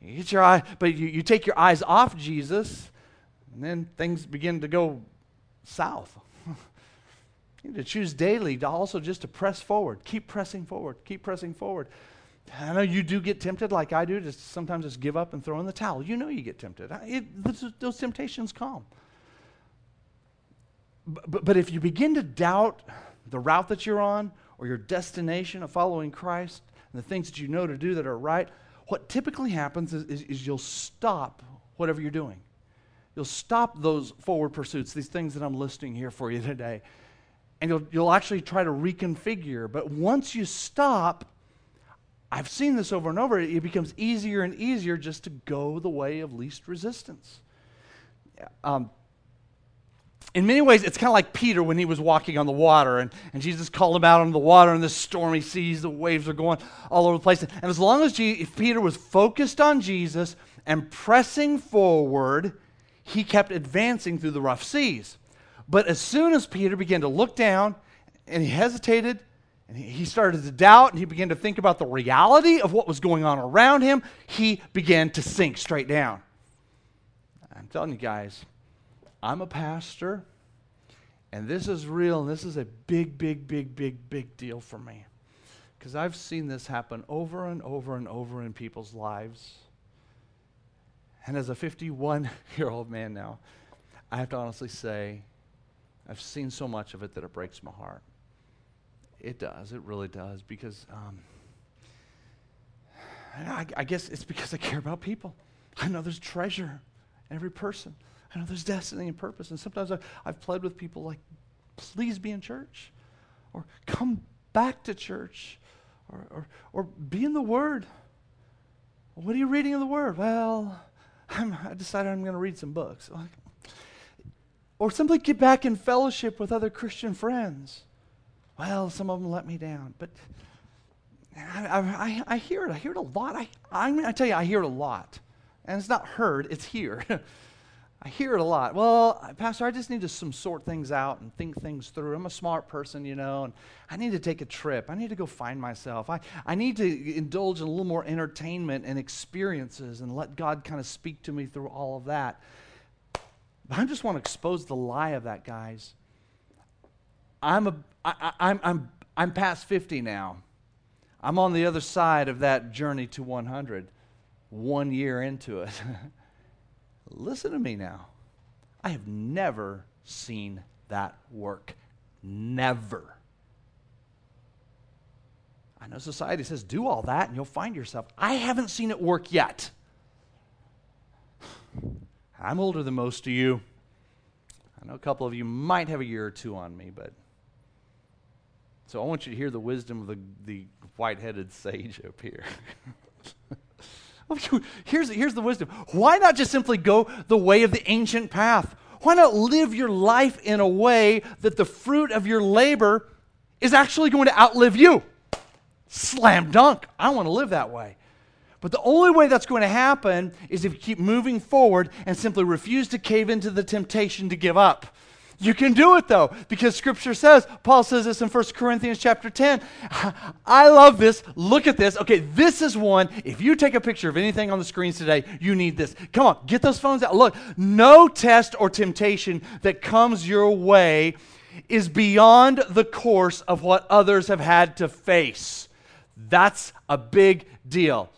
You 0.00 0.16
get 0.16 0.32
your 0.32 0.42
eye, 0.42 0.62
but 0.78 0.94
you, 0.94 1.08
you 1.08 1.22
take 1.22 1.46
your 1.46 1.58
eyes 1.58 1.82
off 1.82 2.16
Jesus, 2.16 2.90
and 3.52 3.64
then 3.64 3.88
things 3.96 4.24
begin 4.24 4.60
to 4.60 4.68
go 4.68 5.02
south. 5.64 6.18
To 7.72 7.82
choose 7.82 8.12
daily 8.12 8.58
to 8.58 8.68
also 8.68 9.00
just 9.00 9.22
to 9.22 9.28
press 9.28 9.60
forward. 9.60 10.04
Keep 10.04 10.28
pressing 10.28 10.66
forward. 10.66 10.96
Keep 11.04 11.22
pressing 11.22 11.54
forward. 11.54 11.88
I 12.60 12.74
know 12.74 12.82
you 12.82 13.02
do 13.02 13.20
get 13.20 13.40
tempted, 13.40 13.72
like 13.72 13.92
I 13.94 14.04
do, 14.04 14.20
to 14.20 14.32
sometimes 14.32 14.84
just 14.84 15.00
give 15.00 15.16
up 15.16 15.32
and 15.32 15.42
throw 15.42 15.58
in 15.60 15.66
the 15.66 15.72
towel. 15.72 16.02
You 16.02 16.16
know 16.16 16.28
you 16.28 16.42
get 16.42 16.58
tempted. 16.58 16.90
It, 17.04 17.80
those 17.80 17.96
temptations 17.96 18.52
come. 18.52 18.84
But, 21.06 21.44
but 21.44 21.56
if 21.56 21.72
you 21.72 21.80
begin 21.80 22.14
to 22.14 22.22
doubt 22.22 22.82
the 23.30 23.38
route 23.38 23.68
that 23.68 23.86
you're 23.86 24.00
on 24.00 24.30
or 24.58 24.66
your 24.66 24.76
destination 24.76 25.62
of 25.62 25.70
following 25.70 26.10
Christ 26.10 26.62
and 26.92 27.02
the 27.02 27.06
things 27.06 27.30
that 27.30 27.40
you 27.40 27.48
know 27.48 27.66
to 27.66 27.78
do 27.78 27.94
that 27.94 28.06
are 28.06 28.18
right, 28.18 28.48
what 28.88 29.08
typically 29.08 29.50
happens 29.50 29.94
is, 29.94 30.04
is, 30.04 30.22
is 30.22 30.46
you'll 30.46 30.58
stop 30.58 31.42
whatever 31.76 32.00
you're 32.00 32.10
doing. 32.10 32.40
You'll 33.16 33.24
stop 33.24 33.80
those 33.80 34.12
forward 34.20 34.50
pursuits, 34.50 34.92
these 34.92 35.08
things 35.08 35.32
that 35.34 35.42
I'm 35.42 35.54
listing 35.54 35.94
here 35.94 36.10
for 36.10 36.30
you 36.30 36.42
today 36.42 36.82
and 37.60 37.70
you'll, 37.70 37.82
you'll 37.90 38.12
actually 38.12 38.40
try 38.40 38.64
to 38.64 38.70
reconfigure. 38.70 39.70
But 39.70 39.90
once 39.90 40.34
you 40.34 40.44
stop, 40.44 41.24
I've 42.30 42.48
seen 42.48 42.76
this 42.76 42.92
over 42.92 43.10
and 43.10 43.18
over, 43.18 43.38
it 43.38 43.62
becomes 43.62 43.94
easier 43.96 44.42
and 44.42 44.54
easier 44.56 44.96
just 44.96 45.24
to 45.24 45.30
go 45.30 45.78
the 45.78 45.88
way 45.88 46.20
of 46.20 46.32
least 46.32 46.66
resistance. 46.66 47.40
Um, 48.62 48.90
in 50.34 50.46
many 50.46 50.60
ways, 50.60 50.82
it's 50.82 50.98
kind 50.98 51.08
of 51.08 51.12
like 51.12 51.32
Peter 51.32 51.62
when 51.62 51.78
he 51.78 51.84
was 51.84 52.00
walking 52.00 52.38
on 52.38 52.46
the 52.46 52.52
water, 52.52 52.98
and, 52.98 53.12
and 53.32 53.40
Jesus 53.40 53.68
called 53.68 53.94
him 53.94 54.02
out 54.02 54.20
on 54.20 54.32
the 54.32 54.38
water 54.38 54.74
in 54.74 54.80
this 54.80 54.94
stormy 54.94 55.40
seas. 55.40 55.82
The 55.82 55.90
waves 55.90 56.28
are 56.28 56.32
going 56.32 56.58
all 56.90 57.06
over 57.06 57.18
the 57.18 57.22
place. 57.22 57.42
And 57.42 57.64
as 57.64 57.78
long 57.78 58.02
as 58.02 58.14
Peter 58.14 58.80
was 58.80 58.96
focused 58.96 59.60
on 59.60 59.80
Jesus 59.80 60.34
and 60.66 60.90
pressing 60.90 61.58
forward, 61.58 62.58
he 63.04 63.22
kept 63.22 63.52
advancing 63.52 64.18
through 64.18 64.32
the 64.32 64.40
rough 64.40 64.64
seas. 64.64 65.18
But 65.68 65.86
as 65.86 66.00
soon 66.00 66.34
as 66.34 66.46
Peter 66.46 66.76
began 66.76 67.00
to 67.02 67.08
look 67.08 67.36
down 67.36 67.74
and 68.26 68.42
he 68.42 68.48
hesitated 68.48 69.18
and 69.68 69.76
he 69.78 70.04
started 70.04 70.42
to 70.42 70.50
doubt 70.50 70.90
and 70.90 70.98
he 70.98 71.04
began 71.04 71.30
to 71.30 71.34
think 71.34 71.58
about 71.58 71.78
the 71.78 71.86
reality 71.86 72.60
of 72.60 72.72
what 72.72 72.86
was 72.86 73.00
going 73.00 73.24
on 73.24 73.38
around 73.38 73.82
him, 73.82 74.02
he 74.26 74.60
began 74.72 75.10
to 75.10 75.22
sink 75.22 75.56
straight 75.56 75.88
down. 75.88 76.22
I'm 77.54 77.68
telling 77.68 77.92
you 77.92 77.96
guys, 77.96 78.44
I'm 79.22 79.40
a 79.40 79.46
pastor 79.46 80.24
and 81.32 81.48
this 81.48 81.66
is 81.66 81.86
real 81.86 82.20
and 82.20 82.30
this 82.30 82.44
is 82.44 82.56
a 82.56 82.64
big, 82.64 83.16
big, 83.16 83.48
big, 83.48 83.74
big, 83.74 84.10
big 84.10 84.36
deal 84.36 84.60
for 84.60 84.78
me. 84.78 85.04
Because 85.78 85.96
I've 85.96 86.14
seen 86.14 86.46
this 86.46 86.66
happen 86.66 87.04
over 87.08 87.48
and 87.48 87.60
over 87.62 87.96
and 87.96 88.06
over 88.06 88.42
in 88.42 88.52
people's 88.52 88.94
lives. 88.94 89.54
And 91.26 91.36
as 91.36 91.48
a 91.48 91.54
51 91.54 92.30
year 92.56 92.68
old 92.68 92.90
man 92.90 93.14
now, 93.14 93.38
I 94.12 94.18
have 94.18 94.28
to 94.28 94.36
honestly 94.36 94.68
say, 94.68 95.22
I've 96.08 96.20
seen 96.20 96.50
so 96.50 96.68
much 96.68 96.94
of 96.94 97.02
it 97.02 97.14
that 97.14 97.24
it 97.24 97.32
breaks 97.32 97.62
my 97.62 97.70
heart. 97.70 98.02
It 99.20 99.38
does. 99.38 99.72
It 99.72 99.80
really 99.82 100.08
does. 100.08 100.42
Because 100.42 100.86
um, 100.92 101.18
I, 103.38 103.66
I, 103.76 103.84
guess 103.84 104.08
it's 104.10 104.24
because 104.24 104.52
I 104.52 104.58
care 104.58 104.78
about 104.78 105.00
people. 105.00 105.34
I 105.78 105.88
know 105.88 106.02
there's 106.02 106.18
treasure 106.18 106.80
in 107.30 107.36
every 107.36 107.50
person. 107.50 107.94
I 108.34 108.38
know 108.38 108.44
there's 108.44 108.64
destiny 108.64 109.08
and 109.08 109.16
purpose. 109.16 109.50
And 109.50 109.58
sometimes 109.58 109.92
I, 109.92 109.98
I've 110.26 110.40
pled 110.40 110.62
with 110.62 110.76
people 110.76 111.02
like, 111.02 111.20
please 111.76 112.18
be 112.18 112.30
in 112.30 112.40
church. 112.40 112.92
or 113.52 113.64
come 113.86 114.20
back 114.52 114.82
to 114.84 114.94
church, 114.94 115.58
or, 116.08 116.26
or, 116.30 116.48
or 116.72 116.82
be 116.84 117.24
in 117.24 117.32
the 117.32 117.42
Word. 117.42 117.86
What 119.14 119.34
are 119.34 119.38
you 119.38 119.46
reading 119.46 119.72
in 119.72 119.80
the 119.80 119.86
Word? 119.86 120.16
Well, 120.18 120.80
I'm, 121.30 121.56
I 121.68 121.74
decided 121.74 122.10
I'm 122.10 122.22
going 122.22 122.34
to 122.34 122.38
read 122.38 122.58
some 122.58 122.72
books. 122.72 123.10
Or 124.78 124.90
simply 124.90 125.18
get 125.18 125.38
back 125.38 125.64
in 125.64 125.76
fellowship 125.76 126.40
with 126.40 126.52
other 126.52 126.70
Christian 126.70 127.14
friends. 127.14 127.82
Well, 128.58 128.90
some 128.90 129.10
of 129.10 129.20
them 129.20 129.30
let 129.30 129.46
me 129.46 129.56
down. 129.56 129.94
But 129.98 130.10
I, 131.36 131.78
I, 131.78 132.22
I 132.26 132.36
hear 132.36 132.64
it. 132.66 132.70
I 132.70 132.78
hear 132.78 132.92
it 132.92 132.96
a 132.96 133.02
lot. 133.02 133.36
I, 133.36 133.48
I, 133.70 133.90
mean, 133.92 134.04
I 134.04 134.12
tell 134.12 134.26
you, 134.26 134.34
I 134.34 134.44
hear 134.44 134.60
it 134.60 134.64
a 134.64 134.68
lot. 134.68 135.18
And 135.64 135.78
it's 135.78 135.88
not 135.88 136.06
heard, 136.06 136.48
it's 136.50 136.64
here. 136.64 137.04
I 138.06 138.10
hear 138.10 138.34
it 138.34 138.40
a 138.40 138.44
lot. 138.44 138.74
Well, 138.74 139.34
Pastor, 139.38 139.64
I 139.64 139.70
just 139.70 139.88
need 139.88 140.02
to 140.02 140.08
some 140.08 140.30
sort 140.30 140.66
things 140.66 140.92
out 140.92 141.22
and 141.22 141.34
think 141.38 141.60
things 141.62 141.88
through. 141.88 142.14
I'm 142.14 142.26
a 142.26 142.30
smart 142.30 142.68
person, 142.68 143.06
you 143.06 143.14
know, 143.14 143.44
and 143.44 143.54
I 143.90 143.96
need 143.96 144.12
to 144.12 144.18
take 144.18 144.42
a 144.42 144.44
trip. 144.44 144.90
I 144.90 144.94
need 144.94 145.08
to 145.08 145.16
go 145.16 145.24
find 145.24 145.58
myself. 145.58 146.10
I, 146.10 146.20
I 146.44 146.54
need 146.54 146.76
to 146.76 147.14
indulge 147.14 147.62
in 147.62 147.66
a 147.66 147.70
little 147.70 147.86
more 147.86 148.04
entertainment 148.04 148.84
and 148.86 148.98
experiences 148.98 150.02
and 150.02 150.14
let 150.14 150.36
God 150.36 150.64
kind 150.64 150.78
of 150.80 150.86
speak 150.86 151.22
to 151.22 151.32
me 151.32 151.46
through 151.46 151.68
all 151.68 151.96
of 151.96 152.04
that. 152.04 152.40
But 153.68 153.78
I 153.78 153.84
just 153.84 154.04
want 154.04 154.16
to 154.16 154.20
expose 154.20 154.66
the 154.66 154.76
lie 154.76 155.10
of 155.10 155.24
that, 155.24 155.44
guys. 155.44 155.94
I'm, 157.42 157.66
a, 157.66 157.74
I, 158.04 158.32
I'm, 158.40 158.60
I'm, 158.62 158.88
I'm 159.16 159.32
past 159.32 159.66
50 159.66 160.02
now. 160.02 160.38
I'm 161.22 161.38
on 161.38 161.52
the 161.52 161.66
other 161.66 161.80
side 161.80 162.28
of 162.28 162.40
that 162.40 162.72
journey 162.72 163.06
to 163.08 163.22
100, 163.22 163.88
one 164.50 164.92
year 164.92 165.22
into 165.22 165.62
it. 165.62 165.70
Listen 167.10 167.52
to 167.52 167.58
me 167.58 167.76
now. 167.76 168.06
I 168.82 168.90
have 168.90 169.06
never 169.06 169.84
seen 170.04 170.62
that 170.88 171.16
work. 171.30 171.74
Never. 172.22 173.14
I 175.80 175.86
know 175.86 175.98
society 175.98 176.44
says 176.44 176.62
do 176.62 176.86
all 176.86 177.02
that 177.02 177.28
and 177.28 177.36
you'll 177.36 177.44
find 177.44 177.76
yourself. 177.76 178.06
I 178.16 178.34
haven't 178.34 178.68
seen 178.68 178.90
it 178.90 179.00
work 179.00 179.32
yet. 179.32 179.70
I'm 182.40 182.60
older 182.60 182.82
than 182.82 182.94
most 182.94 183.26
of 183.26 183.32
you. 183.32 183.60
I 184.82 184.86
know 184.86 184.94
a 184.94 184.98
couple 184.98 185.26
of 185.26 185.34
you 185.34 185.44
might 185.44 185.88
have 185.88 186.00
a 186.00 186.04
year 186.04 186.26
or 186.26 186.30
two 186.30 186.56
on 186.56 186.76
me, 186.76 186.90
but. 186.94 187.12
So 188.86 189.02
I 189.02 189.06
want 189.06 189.26
you 189.26 189.32
to 189.32 189.36
hear 189.36 189.50
the 189.50 189.60
wisdom 189.60 190.02
of 190.02 190.06
the, 190.06 190.18
the 190.44 190.66
white 190.96 191.18
headed 191.18 191.52
sage 191.52 192.00
up 192.06 192.20
here. 192.20 192.44
here's, 194.84 195.08
here's 195.08 195.34
the 195.34 195.40
wisdom. 195.40 195.68
Why 195.92 196.18
not 196.18 196.36
just 196.36 196.50
simply 196.50 196.76
go 196.76 197.08
the 197.28 197.36
way 197.36 197.62
of 197.62 197.70
the 197.70 197.88
ancient 197.90 198.30
path? 198.30 198.76
Why 199.00 199.14
not 199.14 199.34
live 199.34 199.74
your 199.74 199.88
life 199.88 200.40
in 200.42 200.60
a 200.60 200.68
way 200.68 201.22
that 201.40 201.56
the 201.56 201.64
fruit 201.64 202.10
of 202.10 202.26
your 202.26 202.42
labor 202.42 203.08
is 203.60 203.74
actually 203.74 204.10
going 204.10 204.26
to 204.26 204.38
outlive 204.38 204.76
you? 204.76 205.02
Slam 205.88 206.50
dunk. 206.50 206.86
I 206.98 207.10
want 207.10 207.26
to 207.26 207.32
live 207.32 207.50
that 207.50 207.70
way. 207.70 207.96
But 208.64 208.72
the 208.72 208.80
only 208.80 209.10
way 209.10 209.26
that's 209.26 209.44
going 209.44 209.60
to 209.60 209.68
happen 209.68 210.32
is 210.48 210.64
if 210.64 210.72
you 210.72 210.78
keep 210.78 210.98
moving 210.98 211.38
forward 211.38 211.90
and 212.06 212.16
simply 212.16 212.44
refuse 212.44 212.88
to 212.88 212.98
cave 212.98 213.28
into 213.28 213.50
the 213.50 213.62
temptation 213.62 214.30
to 214.30 214.36
give 214.36 214.56
up. 214.56 214.86
You 215.38 215.52
can 215.52 215.74
do 215.74 215.96
it 215.96 216.08
though, 216.08 216.32
because 216.48 216.74
scripture 216.74 217.12
says, 217.12 217.46
Paul 217.62 217.82
says 217.82 218.06
this 218.06 218.22
in 218.22 218.30
1 218.30 218.44
Corinthians 218.54 218.96
chapter 218.96 219.28
10. 219.28 219.60
I 220.46 220.70
love 220.70 220.96
this. 220.96 221.22
Look 221.34 221.66
at 221.66 221.76
this. 221.76 221.98
Okay, 221.98 222.20
this 222.20 222.62
is 222.62 222.74
one. 222.74 223.10
If 223.22 223.42
you 223.42 223.54
take 223.54 223.74
a 223.74 223.82
picture 223.82 224.08
of 224.08 224.16
anything 224.16 224.50
on 224.50 224.58
the 224.58 224.64
screens 224.64 224.96
today, 224.96 225.24
you 225.42 225.54
need 225.54 225.76
this. 225.76 225.94
Come 226.14 226.26
on, 226.26 226.38
get 226.46 226.62
those 226.62 226.78
phones 226.78 227.02
out. 227.02 227.14
Look, 227.14 227.36
no 227.58 228.08
test 228.08 228.54
or 228.58 228.70
temptation 228.70 229.42
that 229.60 229.82
comes 229.82 230.26
your 230.26 230.48
way 230.56 231.16
is 231.68 231.90
beyond 231.90 232.64
the 232.70 232.84
course 232.86 233.42
of 233.42 233.62
what 233.62 233.86
others 233.90 234.28
have 234.28 234.40
had 234.40 234.78
to 234.78 234.88
face. 234.88 235.68
That's 236.16 236.72
a 236.88 236.96
big 236.96 237.44
deal. 237.68 238.08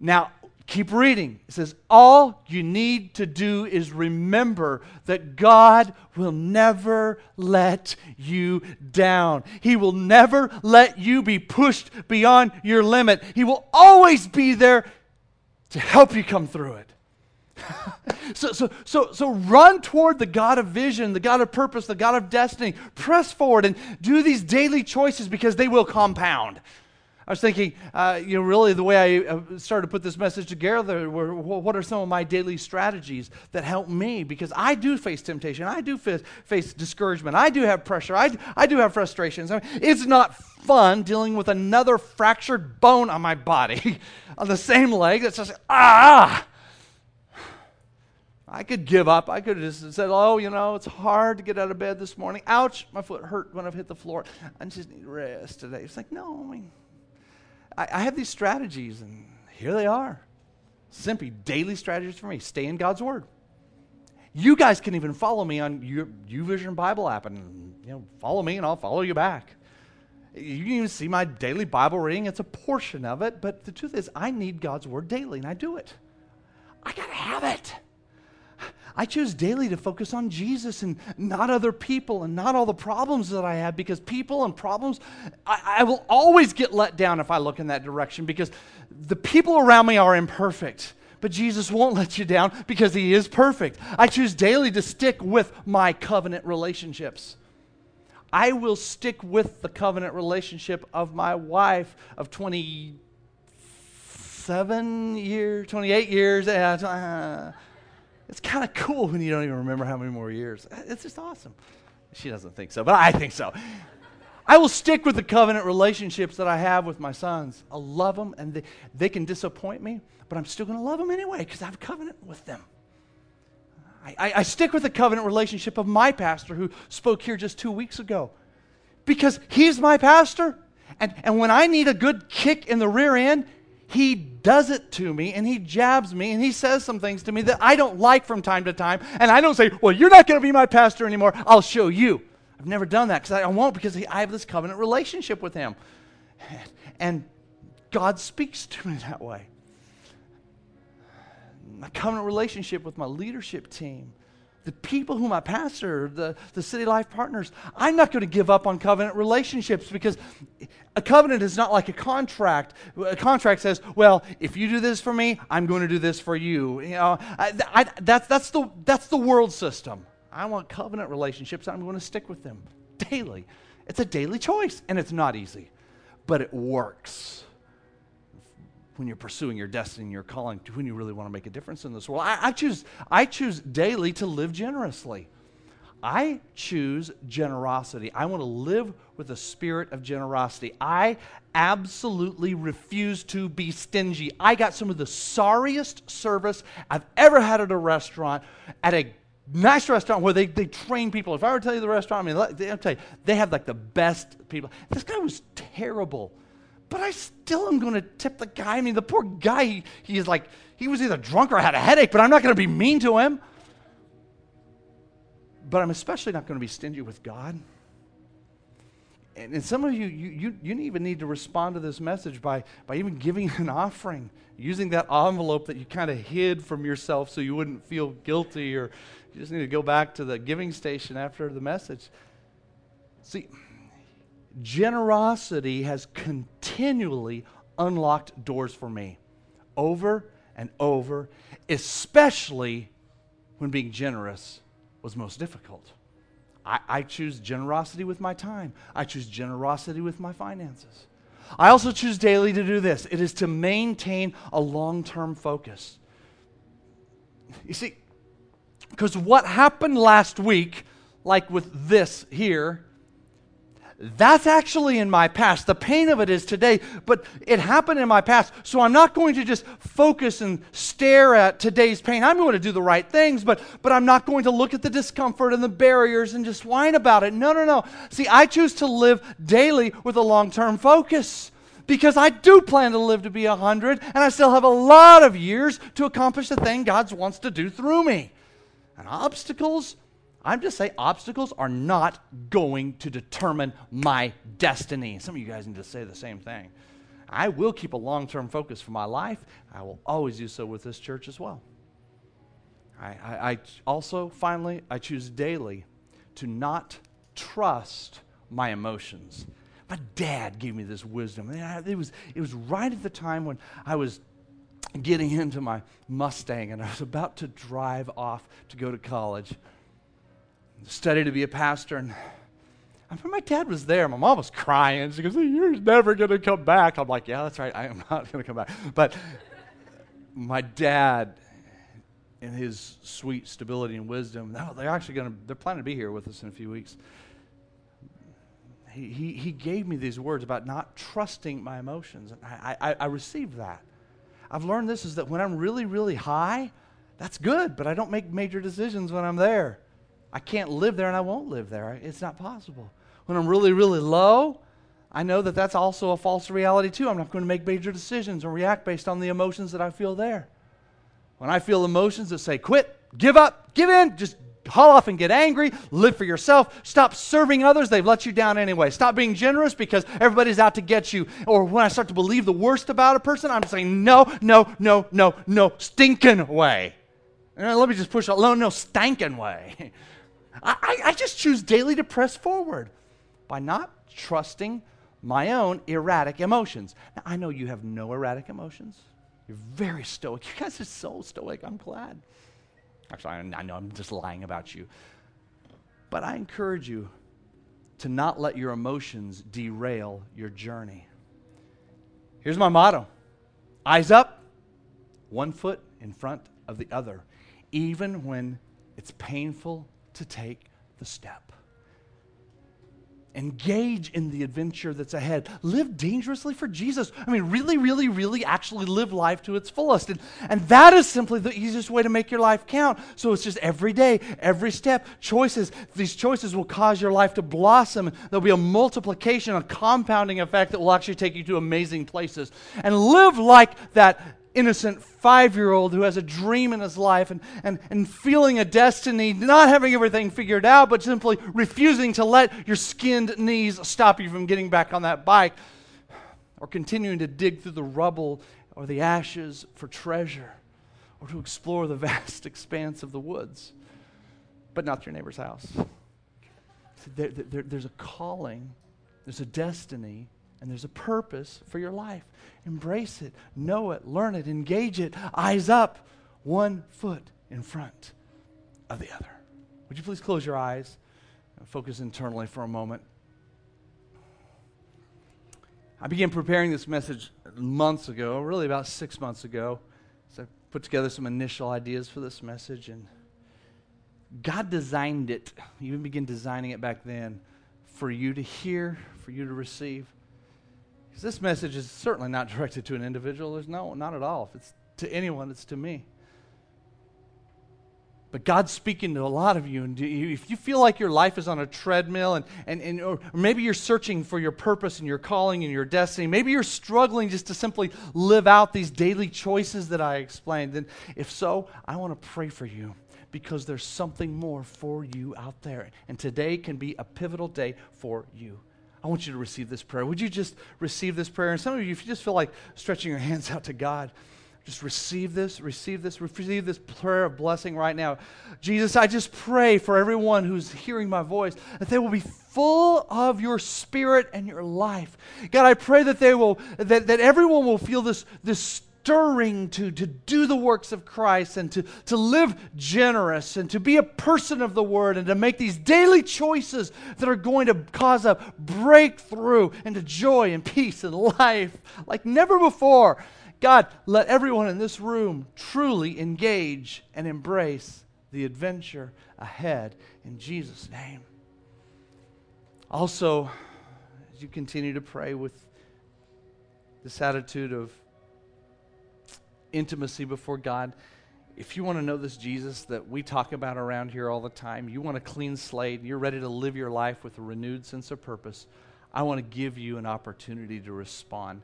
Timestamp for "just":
45.36-45.52, 49.72-49.92, 54.64-54.90, 111.02-111.18, 127.36-127.58, 229.40-229.52, 269.44-269.66, 276.46-276.64, 290.60-290.78, 364.16-364.36, 377.94-378.10, 381.12-381.38, 393.92-394.12, 423.44-423.58, 507.28-507.48, 520.28-520.54, 522.08-522.22, 524.64-524.82, 529.06-529.32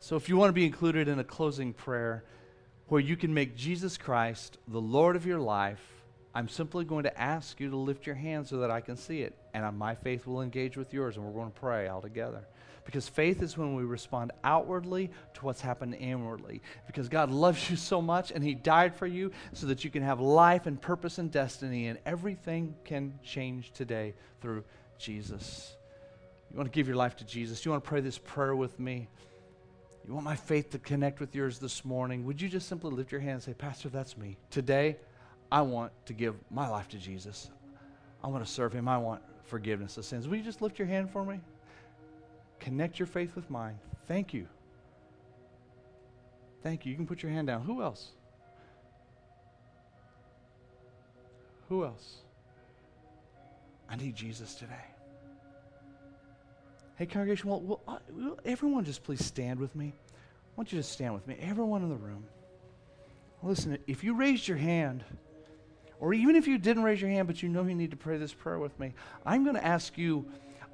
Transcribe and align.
So 0.00 0.16
if 0.16 0.28
you 0.28 0.36
want 0.36 0.48
to 0.48 0.54
be 0.54 0.66
included 0.66 1.08
in 1.08 1.18
a 1.18 1.24
closing 1.24 1.72
prayer 1.72 2.24
where 2.88 3.00
you 3.00 3.16
can 3.16 3.32
make 3.32 3.56
Jesus 3.56 3.96
Christ 3.96 4.58
the 4.68 4.80
Lord 4.80 5.16
of 5.16 5.26
your 5.26 5.40
life, 5.40 5.80
I'm 6.34 6.48
simply 6.48 6.84
going 6.84 7.04
to 7.04 7.20
ask 7.20 7.60
you 7.60 7.70
to 7.70 7.76
lift 7.76 8.06
your 8.06 8.16
hand 8.16 8.48
so 8.48 8.58
that 8.58 8.70
I 8.70 8.80
can 8.80 8.96
see 8.96 9.22
it. 9.22 9.38
And 9.54 9.78
my 9.78 9.94
faith 9.94 10.26
will 10.26 10.42
engage 10.42 10.76
with 10.76 10.92
yours, 10.92 11.16
and 11.16 11.24
we're 11.24 11.32
going 11.32 11.52
to 11.52 11.60
pray 11.60 11.86
all 11.86 12.00
together. 12.02 12.44
Because 12.84 13.08
faith 13.08 13.42
is 13.42 13.56
when 13.56 13.74
we 13.74 13.82
respond 13.82 14.32
outwardly 14.42 15.10
to 15.34 15.44
what's 15.44 15.60
happened 15.60 15.94
inwardly. 15.94 16.60
Because 16.86 17.08
God 17.08 17.30
loves 17.30 17.70
you 17.70 17.76
so 17.76 18.02
much, 18.02 18.30
and 18.30 18.44
He 18.44 18.54
died 18.54 18.94
for 18.94 19.06
you 19.06 19.32
so 19.52 19.66
that 19.68 19.84
you 19.84 19.90
can 19.90 20.02
have 20.02 20.20
life 20.20 20.66
and 20.66 20.80
purpose 20.80 21.18
and 21.18 21.30
destiny, 21.30 21.86
and 21.86 21.98
everything 22.04 22.74
can 22.84 23.18
change 23.22 23.72
today 23.72 24.14
through 24.40 24.64
Jesus. 24.98 25.74
You 26.50 26.58
want 26.58 26.70
to 26.70 26.76
give 26.76 26.86
your 26.86 26.96
life 26.96 27.16
to 27.16 27.24
Jesus? 27.24 27.64
You 27.64 27.70
want 27.70 27.82
to 27.82 27.88
pray 27.88 28.00
this 28.00 28.18
prayer 28.18 28.54
with 28.54 28.78
me? 28.78 29.08
You 30.06 30.12
want 30.12 30.24
my 30.24 30.36
faith 30.36 30.70
to 30.70 30.78
connect 30.78 31.18
with 31.18 31.34
yours 31.34 31.58
this 31.58 31.84
morning? 31.84 32.24
Would 32.26 32.40
you 32.40 32.48
just 32.48 32.68
simply 32.68 32.90
lift 32.90 33.10
your 33.10 33.22
hand 33.22 33.34
and 33.34 33.42
say, 33.42 33.54
Pastor, 33.54 33.88
that's 33.88 34.18
me. 34.18 34.36
Today, 34.50 34.98
I 35.50 35.62
want 35.62 35.92
to 36.06 36.12
give 36.12 36.34
my 36.50 36.68
life 36.68 36.88
to 36.88 36.98
Jesus. 36.98 37.50
I 38.22 38.28
want 38.28 38.44
to 38.44 38.50
serve 38.50 38.72
him. 38.72 38.88
I 38.88 38.98
want 38.98 39.22
forgiveness 39.44 39.96
of 39.96 40.04
sins. 40.04 40.28
Will 40.28 40.36
you 40.36 40.42
just 40.42 40.60
lift 40.60 40.78
your 40.78 40.88
hand 40.88 41.10
for 41.10 41.24
me? 41.24 41.40
Connect 42.64 42.98
your 42.98 43.04
faith 43.06 43.36
with 43.36 43.50
mine. 43.50 43.78
Thank 44.08 44.32
you. 44.32 44.48
Thank 46.62 46.86
you. 46.86 46.90
You 46.92 46.96
can 46.96 47.06
put 47.06 47.22
your 47.22 47.30
hand 47.30 47.46
down. 47.46 47.60
Who 47.60 47.82
else? 47.82 48.12
Who 51.68 51.84
else? 51.84 52.16
I 53.90 53.96
need 53.96 54.16
Jesus 54.16 54.54
today. 54.54 54.72
Hey, 56.96 57.04
congregation, 57.04 57.50
will, 57.50 57.82
uh, 57.86 57.98
will 58.10 58.40
everyone 58.46 58.86
just 58.86 59.04
please 59.04 59.22
stand 59.22 59.60
with 59.60 59.76
me? 59.76 59.92
I 59.92 60.52
want 60.56 60.72
you 60.72 60.78
to 60.78 60.82
stand 60.82 61.12
with 61.12 61.26
me. 61.26 61.36
Everyone 61.40 61.82
in 61.82 61.90
the 61.90 61.96
room. 61.96 62.24
Listen, 63.42 63.76
if 63.86 64.02
you 64.02 64.14
raised 64.14 64.48
your 64.48 64.56
hand, 64.56 65.04
or 66.00 66.14
even 66.14 66.34
if 66.34 66.46
you 66.46 66.56
didn't 66.56 66.82
raise 66.82 66.98
your 66.98 67.10
hand, 67.10 67.26
but 67.26 67.42
you 67.42 67.50
know 67.50 67.62
you 67.64 67.74
need 67.74 67.90
to 67.90 67.96
pray 67.98 68.16
this 68.16 68.32
prayer 68.32 68.58
with 68.58 68.78
me, 68.80 68.94
I'm 69.26 69.44
going 69.44 69.56
to 69.56 69.64
ask 69.64 69.98
you, 69.98 70.24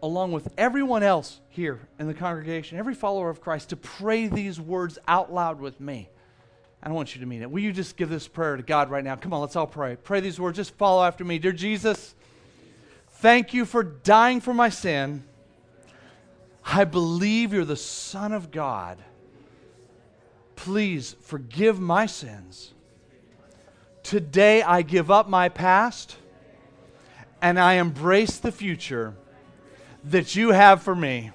along 0.02 0.32
with 0.32 0.48
everyone 0.56 1.02
else 1.02 1.40
here 1.48 1.80
in 1.98 2.06
the 2.06 2.14
congregation, 2.14 2.78
every 2.78 2.94
follower 2.94 3.28
of 3.28 3.40
Christ, 3.40 3.70
to 3.70 3.76
pray 3.76 4.26
these 4.26 4.60
words 4.60 4.98
out 5.06 5.32
loud 5.32 5.60
with 5.60 5.80
me. 5.80 6.08
I 6.82 6.86
don't 6.86 6.96
want 6.96 7.14
you 7.14 7.20
to 7.20 7.26
mean 7.26 7.42
it. 7.42 7.50
Will 7.50 7.60
you 7.60 7.72
just 7.72 7.96
give 7.96 8.08
this 8.08 8.26
prayer 8.26 8.56
to 8.56 8.62
God 8.62 8.90
right 8.90 9.04
now? 9.04 9.16
Come 9.16 9.34
on, 9.34 9.40
let's 9.42 9.56
all 9.56 9.66
pray. 9.66 9.96
Pray 9.96 10.20
these 10.20 10.40
words. 10.40 10.56
Just 10.56 10.74
follow 10.74 11.04
after 11.04 11.24
me. 11.24 11.38
Dear 11.38 11.52
Jesus, 11.52 12.14
thank 13.10 13.52
you 13.52 13.66
for 13.66 13.82
dying 13.82 14.40
for 14.40 14.54
my 14.54 14.70
sin. 14.70 15.24
I 16.64 16.84
believe 16.84 17.52
you're 17.52 17.64
the 17.64 17.76
Son 17.76 18.32
of 18.32 18.50
God. 18.50 18.98
Please 20.56 21.16
forgive 21.20 21.78
my 21.80 22.06
sins. 22.06 22.72
Today 24.02 24.62
I 24.62 24.82
give 24.82 25.10
up 25.10 25.28
my 25.28 25.48
past 25.48 26.16
and 27.42 27.58
I 27.58 27.74
embrace 27.74 28.38
the 28.38 28.52
future 28.52 29.14
that 30.04 30.34
you 30.34 30.50
have 30.50 30.82
for 30.82 30.94
me. 30.94 31.30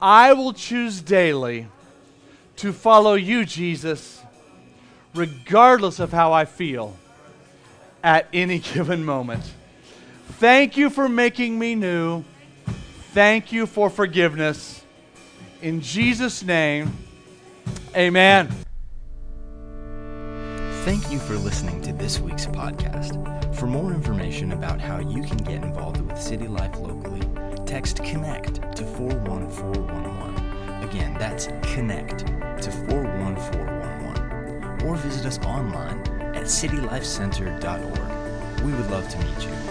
I 0.00 0.32
will 0.32 0.52
choose 0.52 1.00
daily 1.00 1.66
to 2.56 2.72
follow 2.72 3.14
you, 3.14 3.44
Jesus, 3.44 4.22
regardless 5.14 5.98
of 5.98 6.12
how 6.12 6.32
I 6.32 6.44
feel 6.44 6.96
at 8.02 8.28
any 8.32 8.58
given 8.74 9.04
moment. 9.04 9.42
Thank 10.32 10.76
you 10.76 10.90
for 10.90 11.08
making 11.08 11.58
me 11.58 11.74
new. 11.74 12.24
Thank 13.12 13.52
you 13.52 13.66
for 13.66 13.90
forgiveness. 13.90 14.82
In 15.60 15.80
Jesus' 15.80 16.42
name, 16.42 16.96
amen. 17.94 18.48
Thank 20.84 21.10
you 21.10 21.18
for 21.18 21.34
listening 21.36 21.82
to 21.82 21.92
this 21.92 22.20
week's 22.20 22.46
podcast. 22.46 23.54
For 23.54 23.66
more 23.66 23.92
information 23.92 24.52
about 24.52 24.80
how 24.80 24.98
you 24.98 25.22
can 25.22 25.36
get 25.38 25.62
involved 25.62 26.00
with 26.00 26.18
City 26.20 26.48
Life 26.48 26.78
locally, 26.78 27.20
text 27.70 28.02
CONNECT 28.02 28.74
to 28.74 28.84
41411. 28.84 30.82
Again, 30.82 31.14
that's 31.20 31.46
CONNECT 31.62 32.26
to 32.62 32.72
41411. 32.72 34.88
Or 34.88 34.96
visit 34.96 35.24
us 35.24 35.38
online 35.46 36.00
at 36.34 36.46
citylifecenter.org. 36.46 38.64
We 38.64 38.72
would 38.72 38.90
love 38.90 39.08
to 39.08 39.18
meet 39.18 39.44
you. 39.44 39.69